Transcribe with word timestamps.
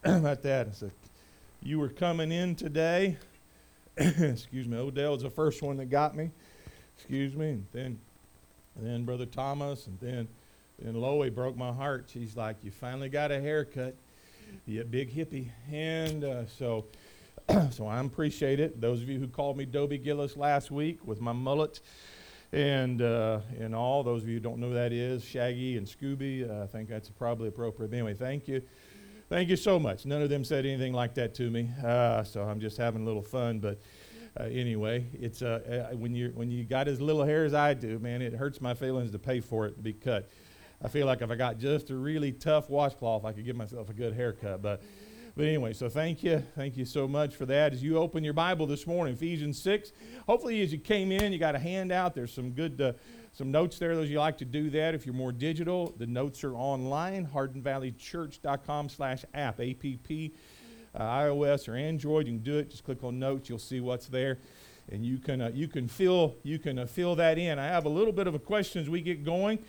about 0.04 0.42
that. 0.42 0.66
I 0.66 0.72
said, 0.72 0.92
You 1.62 1.78
were 1.78 1.90
coming 1.90 2.32
in 2.32 2.54
today. 2.54 3.18
Excuse 3.98 4.66
me. 4.66 4.78
Odell 4.78 5.12
was 5.12 5.22
the 5.22 5.30
first 5.30 5.60
one 5.60 5.76
that 5.76 5.90
got 5.90 6.16
me. 6.16 6.30
Excuse 6.96 7.34
me. 7.34 7.50
And 7.50 7.66
then, 7.72 7.98
and 8.76 8.86
then 8.86 9.04
Brother 9.04 9.26
Thomas, 9.26 9.86
and 9.88 9.98
then, 10.00 10.26
then 10.78 10.94
Loie 10.94 11.28
broke 11.28 11.54
my 11.54 11.70
heart. 11.70 12.08
She's 12.10 12.34
like, 12.34 12.56
You 12.62 12.70
finally 12.70 13.10
got 13.10 13.30
a 13.30 13.38
haircut. 13.38 13.94
You 14.64 14.84
big 14.84 15.14
hippie. 15.14 15.50
And 15.70 16.24
uh, 16.24 16.46
so, 16.46 16.86
so 17.70 17.86
I 17.86 18.00
appreciate 18.00 18.58
it. 18.58 18.80
Those 18.80 19.02
of 19.02 19.08
you 19.10 19.18
who 19.18 19.28
called 19.28 19.58
me 19.58 19.66
Dobie 19.66 19.98
Gillis 19.98 20.34
last 20.34 20.70
week 20.70 21.06
with 21.06 21.20
my 21.20 21.32
mullet 21.32 21.80
and 22.52 23.02
uh, 23.02 23.40
and 23.58 23.74
all 23.74 24.02
those 24.02 24.22
of 24.22 24.28
you 24.28 24.36
who 24.36 24.40
don't 24.40 24.60
know 24.60 24.68
who 24.68 24.74
that 24.74 24.94
is, 24.94 25.22
Shaggy 25.22 25.76
and 25.76 25.86
Scooby, 25.86 26.48
uh, 26.48 26.64
I 26.64 26.66
think 26.66 26.88
that's 26.88 27.10
probably 27.10 27.48
appropriate. 27.48 27.90
But 27.90 27.96
anyway, 27.96 28.14
thank 28.14 28.48
you. 28.48 28.62
Thank 29.30 29.48
you 29.48 29.54
so 29.54 29.78
much. 29.78 30.06
None 30.06 30.22
of 30.22 30.28
them 30.28 30.42
said 30.42 30.66
anything 30.66 30.92
like 30.92 31.14
that 31.14 31.34
to 31.34 31.48
me, 31.48 31.70
uh, 31.84 32.24
so 32.24 32.42
I'm 32.42 32.58
just 32.58 32.76
having 32.76 33.02
a 33.02 33.04
little 33.04 33.22
fun. 33.22 33.60
But 33.60 33.80
uh, 34.36 34.42
anyway, 34.42 35.06
it's 35.12 35.40
uh, 35.40 35.88
uh, 35.92 35.96
when 35.96 36.16
you 36.16 36.32
when 36.34 36.50
you 36.50 36.64
got 36.64 36.88
as 36.88 37.00
little 37.00 37.22
hair 37.22 37.44
as 37.44 37.54
I 37.54 37.74
do, 37.74 38.00
man, 38.00 38.22
it 38.22 38.32
hurts 38.32 38.60
my 38.60 38.74
feelings 38.74 39.12
to 39.12 39.20
pay 39.20 39.38
for 39.38 39.66
it 39.66 39.76
to 39.76 39.82
be 39.82 39.92
cut. 39.92 40.28
I 40.82 40.88
feel 40.88 41.06
like 41.06 41.22
if 41.22 41.30
I 41.30 41.36
got 41.36 41.58
just 41.58 41.90
a 41.90 41.94
really 41.94 42.32
tough 42.32 42.68
washcloth, 42.68 43.24
I 43.24 43.30
could 43.30 43.44
give 43.44 43.54
myself 43.54 43.88
a 43.88 43.92
good 43.92 44.14
haircut. 44.14 44.62
But 44.62 44.82
but 45.36 45.44
anyway, 45.44 45.74
so 45.74 45.88
thank 45.88 46.24
you. 46.24 46.42
Thank 46.56 46.76
you 46.76 46.84
so 46.84 47.06
much 47.06 47.36
for 47.36 47.46
that. 47.46 47.72
As 47.72 47.84
you 47.84 47.98
open 47.98 48.24
your 48.24 48.34
Bible 48.34 48.66
this 48.66 48.84
morning, 48.84 49.14
Ephesians 49.14 49.62
6, 49.62 49.92
hopefully 50.26 50.60
as 50.60 50.72
you 50.72 50.78
came 50.78 51.12
in, 51.12 51.32
you 51.32 51.38
got 51.38 51.54
a 51.54 51.60
handout. 51.60 52.16
There's 52.16 52.32
some 52.32 52.50
good 52.50 52.80
uh, 52.80 52.92
some 53.32 53.50
notes 53.50 53.78
there. 53.78 53.94
Those 53.94 54.10
you 54.10 54.18
like 54.18 54.38
to 54.38 54.44
do 54.44 54.70
that. 54.70 54.94
If 54.94 55.06
you're 55.06 55.14
more 55.14 55.32
digital, 55.32 55.94
the 55.96 56.06
notes 56.06 56.42
are 56.44 56.54
online, 56.54 57.26
hardinvalleychurch.com 57.26 58.88
slash 58.88 59.24
app, 59.34 59.60
A-P-P, 59.60 60.34
uh, 60.94 61.00
iOS 61.00 61.68
or 61.68 61.76
Android. 61.76 62.26
You 62.26 62.34
can 62.34 62.42
do 62.42 62.58
it. 62.58 62.70
Just 62.70 62.84
click 62.84 63.04
on 63.04 63.18
notes. 63.18 63.48
You'll 63.48 63.58
see 63.58 63.80
what's 63.80 64.06
there. 64.06 64.38
And 64.90 65.06
you 65.06 65.18
can, 65.18 65.40
uh, 65.40 65.50
you 65.54 65.68
can, 65.68 65.86
fill, 65.86 66.34
you 66.42 66.58
can 66.58 66.80
uh, 66.80 66.86
fill 66.86 67.14
that 67.16 67.38
in. 67.38 67.58
I 67.58 67.66
have 67.66 67.84
a 67.84 67.88
little 67.88 68.12
bit 68.12 68.26
of 68.26 68.34
a 68.34 68.40
question 68.40 68.82
as 68.82 68.90
we 68.90 69.00
get 69.00 69.24
going. 69.24 69.60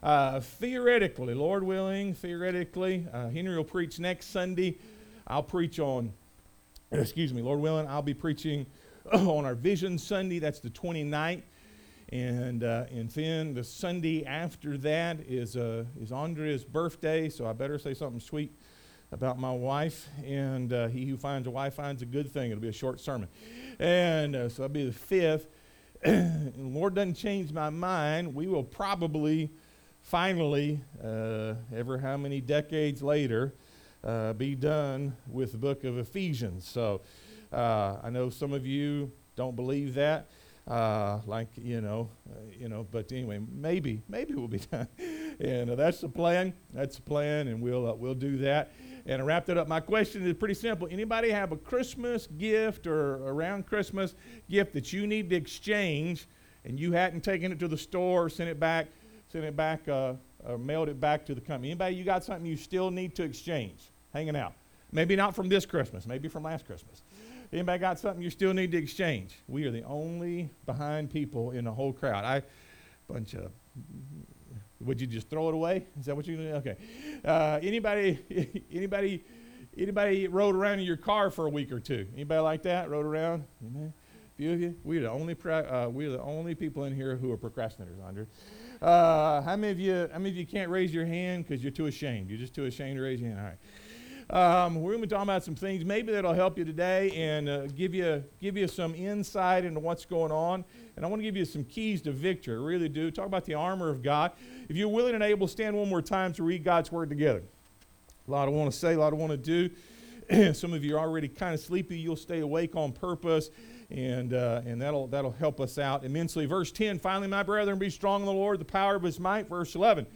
Uh, 0.00 0.38
theoretically, 0.38 1.34
Lord 1.34 1.64
willing, 1.64 2.14
theoretically, 2.14 3.04
uh, 3.12 3.30
Henry 3.30 3.56
will 3.56 3.64
preach 3.64 3.98
next 3.98 4.26
Sunday. 4.26 4.78
I'll 5.26 5.42
preach 5.42 5.80
on, 5.80 6.12
excuse 6.92 7.34
me, 7.34 7.42
Lord 7.42 7.58
willing, 7.58 7.88
I'll 7.88 8.00
be 8.00 8.14
preaching 8.14 8.64
on 9.12 9.44
our 9.44 9.56
Vision 9.56 9.98
Sunday. 9.98 10.38
That's 10.38 10.60
the 10.60 10.70
29th. 10.70 11.42
And, 12.10 12.64
uh, 12.64 12.84
and 12.90 13.10
then 13.10 13.52
the 13.52 13.64
Sunday 13.64 14.24
after 14.24 14.78
that 14.78 15.20
is, 15.28 15.56
uh, 15.56 15.84
is 16.00 16.10
Andrea's 16.10 16.64
birthday, 16.64 17.28
so 17.28 17.46
I 17.46 17.52
better 17.52 17.78
say 17.78 17.92
something 17.92 18.20
sweet 18.20 18.54
about 19.12 19.38
my 19.38 19.52
wife. 19.52 20.08
And 20.24 20.72
uh, 20.72 20.88
he 20.88 21.04
who 21.04 21.18
finds 21.18 21.46
a 21.46 21.50
wife 21.50 21.74
finds 21.74 22.00
a 22.00 22.06
good 22.06 22.30
thing. 22.32 22.50
It'll 22.50 22.62
be 22.62 22.68
a 22.68 22.72
short 22.72 23.00
sermon. 23.00 23.28
And 23.78 24.34
uh, 24.34 24.48
so 24.48 24.62
that'll 24.62 24.74
be 24.74 24.86
the 24.86 24.92
fifth. 24.92 25.48
Lord 26.56 26.94
doesn't 26.94 27.14
change 27.14 27.52
my 27.52 27.70
mind. 27.70 28.34
We 28.34 28.46
will 28.46 28.64
probably, 28.64 29.50
finally, 30.00 30.80
uh, 31.04 31.54
ever 31.74 31.98
how 31.98 32.16
many 32.16 32.40
decades 32.40 33.02
later, 33.02 33.54
uh, 34.02 34.32
be 34.32 34.54
done 34.54 35.16
with 35.28 35.52
the 35.52 35.58
book 35.58 35.84
of 35.84 35.98
Ephesians. 35.98 36.66
So 36.66 37.02
uh, 37.52 37.96
I 38.02 38.10
know 38.10 38.30
some 38.30 38.52
of 38.52 38.66
you 38.66 39.12
don't 39.36 39.56
believe 39.56 39.94
that. 39.94 40.30
Uh, 40.68 41.18
like 41.26 41.48
you 41.56 41.80
know, 41.80 42.10
uh, 42.30 42.40
you 42.58 42.68
know. 42.68 42.86
But 42.90 43.10
anyway, 43.10 43.40
maybe, 43.50 44.02
maybe 44.06 44.34
we'll 44.34 44.48
be 44.48 44.58
done, 44.70 44.86
and 45.40 45.70
uh, 45.70 45.74
that's 45.76 46.00
the 46.02 46.10
plan. 46.10 46.52
That's 46.74 46.96
the 46.96 47.02
plan, 47.02 47.48
and 47.48 47.62
we'll 47.62 47.88
uh, 47.88 47.94
we'll 47.94 48.14
do 48.14 48.36
that. 48.38 48.72
And 49.06 49.22
I 49.22 49.24
wrapped 49.24 49.48
it 49.48 49.56
up. 49.56 49.66
My 49.66 49.80
question 49.80 50.26
is 50.26 50.34
pretty 50.34 50.52
simple. 50.52 50.86
Anybody 50.90 51.30
have 51.30 51.52
a 51.52 51.56
Christmas 51.56 52.26
gift 52.26 52.86
or 52.86 53.14
around 53.26 53.66
Christmas 53.66 54.14
gift 54.50 54.74
that 54.74 54.92
you 54.92 55.06
need 55.06 55.30
to 55.30 55.36
exchange, 55.36 56.28
and 56.66 56.78
you 56.78 56.92
hadn't 56.92 57.22
taken 57.22 57.50
it 57.50 57.58
to 57.60 57.68
the 57.68 57.78
store, 57.78 58.24
or 58.24 58.28
sent 58.28 58.50
it 58.50 58.60
back, 58.60 58.88
sent 59.32 59.46
it 59.46 59.56
back, 59.56 59.88
uh, 59.88 60.12
or 60.44 60.58
mailed 60.58 60.90
it 60.90 61.00
back 61.00 61.24
to 61.24 61.34
the 61.34 61.40
company? 61.40 61.70
Anybody, 61.70 61.96
you 61.96 62.04
got 62.04 62.24
something 62.24 62.44
you 62.44 62.58
still 62.58 62.90
need 62.90 63.14
to 63.14 63.22
exchange, 63.22 63.90
hanging 64.12 64.36
out? 64.36 64.52
Maybe 64.92 65.16
not 65.16 65.34
from 65.34 65.48
this 65.48 65.64
Christmas, 65.64 66.06
maybe 66.06 66.28
from 66.28 66.42
last 66.42 66.66
Christmas. 66.66 67.02
Anybody 67.52 67.78
got 67.78 67.98
something 67.98 68.22
you 68.22 68.30
still 68.30 68.52
need 68.52 68.72
to 68.72 68.78
exchange? 68.78 69.38
We 69.46 69.64
are 69.64 69.70
the 69.70 69.82
only 69.84 70.50
behind 70.66 71.10
people 71.10 71.52
in 71.52 71.64
the 71.64 71.72
whole 71.72 71.92
crowd. 71.92 72.24
I 72.24 72.42
bunch 73.06 73.34
of 73.34 73.50
would 74.80 75.00
you 75.00 75.06
just 75.06 75.28
throw 75.28 75.48
it 75.48 75.54
away? 75.54 75.86
Is 75.98 76.06
that 76.06 76.16
what 76.16 76.26
you're 76.26 76.36
gonna 76.36 76.50
do? 76.50 76.70
Okay. 76.70 76.76
Uh, 77.24 77.58
anybody 77.62 78.64
anybody 78.72 79.24
anybody 79.76 80.28
rode 80.28 80.54
around 80.54 80.80
in 80.80 80.84
your 80.84 80.96
car 80.96 81.30
for 81.30 81.46
a 81.46 81.50
week 81.50 81.72
or 81.72 81.80
two? 81.80 82.06
Anybody 82.14 82.40
like 82.40 82.62
that? 82.62 82.90
Rode 82.90 83.06
around? 83.06 83.44
Amen. 83.64 83.92
Few 84.36 84.52
of 84.52 84.60
you. 84.60 84.76
We're 84.84 85.00
the 85.00 85.10
only 85.10 85.34
uh, 85.44 85.88
we're 85.88 86.10
the 86.10 86.22
only 86.22 86.54
people 86.54 86.84
in 86.84 86.94
here 86.94 87.16
who 87.16 87.32
are 87.32 87.36
procrastinators, 87.36 88.04
Andre. 88.06 88.26
Uh, 88.80 89.42
how 89.42 89.56
many 89.56 89.72
of 89.72 89.80
you 89.80 90.08
how 90.12 90.18
many 90.18 90.30
of 90.30 90.36
you 90.36 90.46
can't 90.46 90.70
raise 90.70 90.94
your 90.94 91.06
hand 91.06 91.46
because 91.46 91.62
you're 91.62 91.72
too 91.72 91.86
ashamed? 91.86 92.28
You're 92.30 92.38
just 92.38 92.54
too 92.54 92.66
ashamed 92.66 92.98
to 92.98 93.02
raise 93.02 93.20
your 93.20 93.30
hand. 93.30 93.40
All 93.40 93.46
right. 93.46 93.58
Um, 94.30 94.82
we're 94.82 94.90
going 94.90 95.00
to 95.00 95.06
be 95.06 95.10
talking 95.10 95.22
about 95.22 95.42
some 95.42 95.54
things 95.54 95.86
maybe 95.86 96.12
that'll 96.12 96.34
help 96.34 96.58
you 96.58 96.64
today 96.64 97.10
and 97.12 97.48
uh, 97.48 97.66
give 97.68 97.94
you 97.94 98.22
give 98.40 98.58
you 98.58 98.68
some 98.68 98.94
insight 98.94 99.64
into 99.64 99.80
what's 99.80 100.04
going 100.04 100.30
on. 100.30 100.66
And 100.96 101.04
I 101.04 101.08
want 101.08 101.20
to 101.20 101.24
give 101.24 101.36
you 101.36 101.46
some 101.46 101.64
keys 101.64 102.02
to 102.02 102.12
victory. 102.12 102.56
I 102.56 102.60
really 102.60 102.90
do. 102.90 103.10
Talk 103.10 103.24
about 103.24 103.46
the 103.46 103.54
armor 103.54 103.88
of 103.88 104.02
God. 104.02 104.32
If 104.68 104.76
you're 104.76 104.88
willing 104.88 105.14
and 105.14 105.24
able, 105.24 105.48
stand 105.48 105.74
one 105.74 105.88
more 105.88 106.02
time 106.02 106.34
to 106.34 106.42
read 106.42 106.62
God's 106.62 106.92
word 106.92 107.08
together. 107.08 107.42
A 108.26 108.30
lot 108.30 108.48
I 108.48 108.50
want 108.50 108.70
to 108.70 108.78
say, 108.78 108.92
a 108.92 108.98
lot 108.98 109.14
I 109.14 109.16
want 109.16 109.30
to 109.30 109.70
do. 110.28 110.52
some 110.52 110.74
of 110.74 110.84
you 110.84 110.96
are 110.96 111.00
already 111.00 111.28
kind 111.28 111.54
of 111.54 111.60
sleepy. 111.60 111.98
You'll 111.98 112.16
stay 112.16 112.40
awake 112.40 112.76
on 112.76 112.92
purpose 112.92 113.48
and 113.90 114.34
uh, 114.34 114.60
and 114.66 114.82
that'll 114.82 115.06
that'll 115.06 115.32
help 115.32 115.58
us 115.60 115.78
out 115.78 116.04
immensely. 116.04 116.44
Verse 116.44 116.70
10, 116.70 116.98
finally, 116.98 117.28
my 117.28 117.42
brethren, 117.42 117.78
be 117.78 117.88
strong 117.88 118.20
in 118.20 118.26
the 118.26 118.32
Lord, 118.32 118.60
the 118.60 118.64
power 118.66 118.96
of 118.96 119.02
his 119.02 119.18
might. 119.18 119.48
Verse 119.48 119.74
11, 119.74 120.06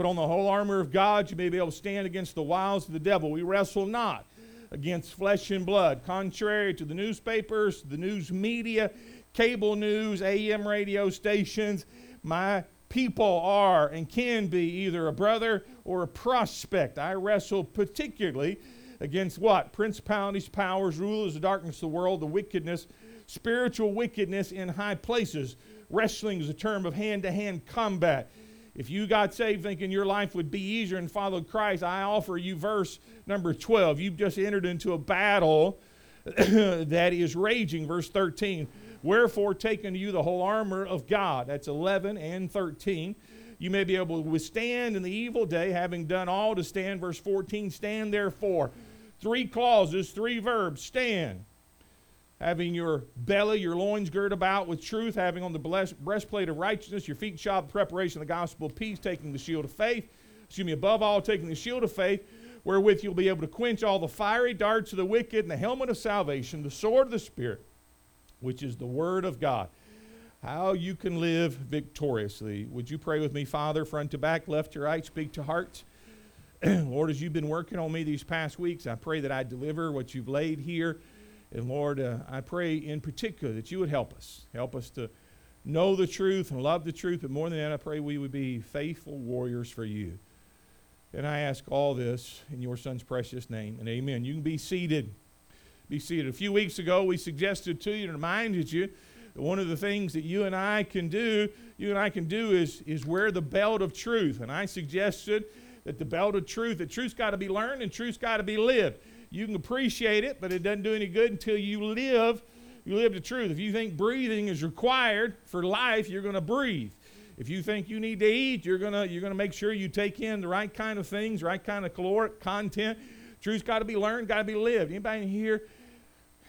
Put 0.00 0.06
on 0.06 0.16
the 0.16 0.26
whole 0.26 0.48
armor 0.48 0.80
of 0.80 0.90
God, 0.90 1.30
you 1.30 1.36
may 1.36 1.50
be 1.50 1.58
able 1.58 1.70
to 1.70 1.76
stand 1.76 2.06
against 2.06 2.34
the 2.34 2.42
wiles 2.42 2.86
of 2.86 2.94
the 2.94 2.98
devil. 2.98 3.30
We 3.30 3.42
wrestle 3.42 3.84
not 3.84 4.24
against 4.70 5.12
flesh 5.12 5.50
and 5.50 5.66
blood, 5.66 6.00
contrary 6.06 6.72
to 6.72 6.86
the 6.86 6.94
newspapers, 6.94 7.82
the 7.82 7.98
news 7.98 8.32
media, 8.32 8.92
cable 9.34 9.76
news, 9.76 10.22
AM 10.22 10.66
radio 10.66 11.10
stations. 11.10 11.84
My 12.22 12.64
people 12.88 13.42
are 13.44 13.88
and 13.88 14.08
can 14.08 14.46
be 14.46 14.62
either 14.86 15.06
a 15.06 15.12
brother 15.12 15.66
or 15.84 16.04
a 16.04 16.08
prospect. 16.08 16.98
I 16.98 17.12
wrestle 17.12 17.62
particularly 17.62 18.58
against 19.00 19.38
what? 19.38 19.74
Principalities, 19.74 20.48
powers, 20.48 20.96
rulers 20.96 21.36
of 21.36 21.42
darkness 21.42 21.76
of 21.76 21.80
the 21.80 21.88
world, 21.88 22.20
the 22.20 22.26
wickedness, 22.26 22.86
spiritual 23.26 23.92
wickedness 23.92 24.50
in 24.50 24.70
high 24.70 24.94
places. 24.94 25.56
Wrestling 25.90 26.40
is 26.40 26.48
a 26.48 26.54
term 26.54 26.86
of 26.86 26.94
hand 26.94 27.24
to 27.24 27.30
hand 27.30 27.66
combat. 27.66 28.32
If 28.80 28.88
you 28.88 29.06
got 29.06 29.34
saved 29.34 29.62
thinking 29.62 29.90
your 29.90 30.06
life 30.06 30.34
would 30.34 30.50
be 30.50 30.58
easier 30.58 30.96
and 30.96 31.12
followed 31.12 31.46
Christ, 31.50 31.82
I 31.82 32.00
offer 32.00 32.38
you 32.38 32.56
verse 32.56 32.98
number 33.26 33.52
12. 33.52 34.00
You've 34.00 34.16
just 34.16 34.38
entered 34.38 34.64
into 34.64 34.94
a 34.94 34.98
battle 34.98 35.78
that 36.24 37.12
is 37.12 37.36
raging. 37.36 37.86
Verse 37.86 38.08
13. 38.08 38.66
Wherefore, 39.02 39.52
take 39.52 39.84
unto 39.84 39.98
you 39.98 40.12
the 40.12 40.22
whole 40.22 40.40
armor 40.40 40.86
of 40.86 41.06
God. 41.06 41.48
That's 41.48 41.68
11 41.68 42.16
and 42.16 42.50
13. 42.50 43.14
You 43.58 43.68
may 43.68 43.84
be 43.84 43.96
able 43.96 44.22
to 44.22 44.26
withstand 44.26 44.96
in 44.96 45.02
the 45.02 45.12
evil 45.12 45.44
day, 45.44 45.72
having 45.72 46.06
done 46.06 46.30
all 46.30 46.54
to 46.54 46.64
stand. 46.64 47.02
Verse 47.02 47.18
14. 47.18 47.68
Stand 47.68 48.14
therefore. 48.14 48.70
Three 49.20 49.46
clauses, 49.46 50.08
three 50.08 50.38
verbs. 50.38 50.82
Stand 50.82 51.44
having 52.40 52.74
your 52.74 53.04
belly, 53.16 53.60
your 53.60 53.76
loins 53.76 54.08
girt 54.08 54.32
about 54.32 54.66
with 54.66 54.82
truth, 54.82 55.14
having 55.14 55.42
on 55.42 55.52
the 55.52 55.94
breastplate 56.00 56.48
of 56.48 56.56
righteousness, 56.56 57.06
your 57.06 57.14
feet 57.14 57.38
shod 57.38 57.68
preparation 57.68 58.20
of 58.20 58.26
the 58.26 58.32
gospel 58.32 58.66
of 58.66 58.74
peace, 58.74 58.98
taking 58.98 59.32
the 59.32 59.38
shield 59.38 59.64
of 59.64 59.70
faith, 59.70 60.08
excuse 60.44 60.64
me, 60.64 60.72
above 60.72 61.02
all, 61.02 61.20
taking 61.20 61.48
the 61.48 61.54
shield 61.54 61.84
of 61.84 61.92
faith, 61.92 62.26
wherewith 62.64 63.04
you'll 63.04 63.14
be 63.14 63.28
able 63.28 63.42
to 63.42 63.46
quench 63.46 63.82
all 63.82 63.98
the 63.98 64.08
fiery 64.08 64.54
darts 64.54 64.92
of 64.92 64.96
the 64.96 65.04
wicked, 65.04 65.44
and 65.44 65.50
the 65.50 65.56
helmet 65.56 65.90
of 65.90 65.98
salvation, 65.98 66.62
the 66.62 66.70
sword 66.70 67.08
of 67.08 67.10
the 67.10 67.18
Spirit, 67.18 67.64
which 68.40 68.62
is 68.62 68.76
the 68.76 68.86
word 68.86 69.26
of 69.26 69.38
God. 69.38 69.68
How 70.42 70.72
you 70.72 70.94
can 70.94 71.20
live 71.20 71.52
victoriously. 71.52 72.64
Would 72.64 72.90
you 72.90 72.96
pray 72.96 73.20
with 73.20 73.34
me, 73.34 73.44
Father, 73.44 73.84
front 73.84 74.12
to 74.12 74.18
back, 74.18 74.48
left 74.48 74.72
to 74.72 74.80
right, 74.80 75.04
speak 75.04 75.32
to 75.32 75.42
hearts? 75.42 75.84
Lord, 76.64 77.10
as 77.10 77.20
you've 77.20 77.34
been 77.34 77.48
working 77.48 77.78
on 77.78 77.92
me 77.92 78.04
these 78.04 78.22
past 78.22 78.58
weeks, 78.58 78.86
I 78.86 78.94
pray 78.94 79.20
that 79.20 79.30
I 79.30 79.42
deliver 79.42 79.92
what 79.92 80.14
you've 80.14 80.28
laid 80.28 80.58
here 80.58 81.00
and 81.52 81.68
Lord, 81.68 81.98
uh, 81.98 82.18
I 82.28 82.40
pray 82.40 82.76
in 82.76 83.00
particular 83.00 83.52
that 83.54 83.70
you 83.70 83.80
would 83.80 83.88
help 83.88 84.14
us. 84.14 84.46
Help 84.54 84.76
us 84.76 84.90
to 84.90 85.10
know 85.64 85.96
the 85.96 86.06
truth 86.06 86.50
and 86.50 86.62
love 86.62 86.84
the 86.84 86.92
truth. 86.92 87.20
But 87.22 87.30
more 87.30 87.50
than 87.50 87.58
that, 87.58 87.72
I 87.72 87.76
pray 87.76 88.00
we 88.00 88.18
would 88.18 88.30
be 88.30 88.60
faithful 88.60 89.18
warriors 89.18 89.70
for 89.70 89.84
you. 89.84 90.18
And 91.12 91.26
I 91.26 91.40
ask 91.40 91.64
all 91.68 91.94
this 91.94 92.42
in 92.52 92.62
your 92.62 92.76
son's 92.76 93.02
precious 93.02 93.50
name. 93.50 93.78
And 93.80 93.88
amen. 93.88 94.24
You 94.24 94.34
can 94.34 94.42
be 94.42 94.58
seated. 94.58 95.14
Be 95.88 95.98
seated. 95.98 96.28
A 96.28 96.32
few 96.32 96.52
weeks 96.52 96.78
ago, 96.78 97.02
we 97.02 97.16
suggested 97.16 97.80
to 97.82 97.90
you 97.90 98.04
and 98.04 98.12
reminded 98.12 98.72
you 98.72 98.88
that 99.34 99.42
one 99.42 99.58
of 99.58 99.66
the 99.66 99.76
things 99.76 100.12
that 100.12 100.22
you 100.22 100.44
and 100.44 100.54
I 100.54 100.84
can 100.84 101.08
do, 101.08 101.48
you 101.76 101.90
and 101.90 101.98
I 101.98 102.10
can 102.10 102.28
do 102.28 102.52
is, 102.52 102.82
is 102.82 103.04
wear 103.04 103.32
the 103.32 103.42
belt 103.42 103.82
of 103.82 103.92
truth. 103.92 104.40
And 104.40 104.52
I 104.52 104.66
suggested 104.66 105.46
that 105.82 105.98
the 105.98 106.04
belt 106.04 106.36
of 106.36 106.46
truth, 106.46 106.78
that 106.78 106.90
truth's 106.90 107.14
got 107.14 107.30
to 107.30 107.36
be 107.36 107.48
learned 107.48 107.82
and 107.82 107.90
truth's 107.90 108.18
got 108.18 108.36
to 108.36 108.44
be 108.44 108.56
lived. 108.56 109.00
You 109.30 109.46
can 109.46 109.54
appreciate 109.54 110.24
it, 110.24 110.40
but 110.40 110.52
it 110.52 110.62
doesn't 110.62 110.82
do 110.82 110.94
any 110.94 111.06
good 111.06 111.30
until 111.30 111.56
you 111.56 111.84
live. 111.84 112.42
You 112.84 112.96
live 112.96 113.12
the 113.12 113.20
truth. 113.20 113.50
If 113.50 113.58
you 113.58 113.72
think 113.72 113.96
breathing 113.96 114.48
is 114.48 114.62
required 114.62 115.36
for 115.44 115.62
life, 115.62 116.08
you're 116.08 116.22
going 116.22 116.34
to 116.34 116.40
breathe. 116.40 116.92
If 117.38 117.48
you 117.48 117.62
think 117.62 117.88
you 117.88 118.00
need 118.00 118.20
to 118.20 118.26
eat, 118.26 118.66
you're 118.66 118.76
gonna 118.76 119.06
you're 119.06 119.22
gonna 119.22 119.34
make 119.34 119.54
sure 119.54 119.72
you 119.72 119.88
take 119.88 120.20
in 120.20 120.42
the 120.42 120.48
right 120.48 120.72
kind 120.72 120.98
of 120.98 121.06
things, 121.06 121.42
right 121.42 121.62
kind 121.62 121.86
of 121.86 121.94
caloric 121.94 122.38
content. 122.38 122.98
Truth's 123.40 123.62
got 123.62 123.78
to 123.78 123.86
be 123.86 123.96
learned, 123.96 124.28
got 124.28 124.38
to 124.38 124.44
be 124.44 124.54
lived. 124.54 124.90
Anybody 124.90 125.26
here? 125.26 125.62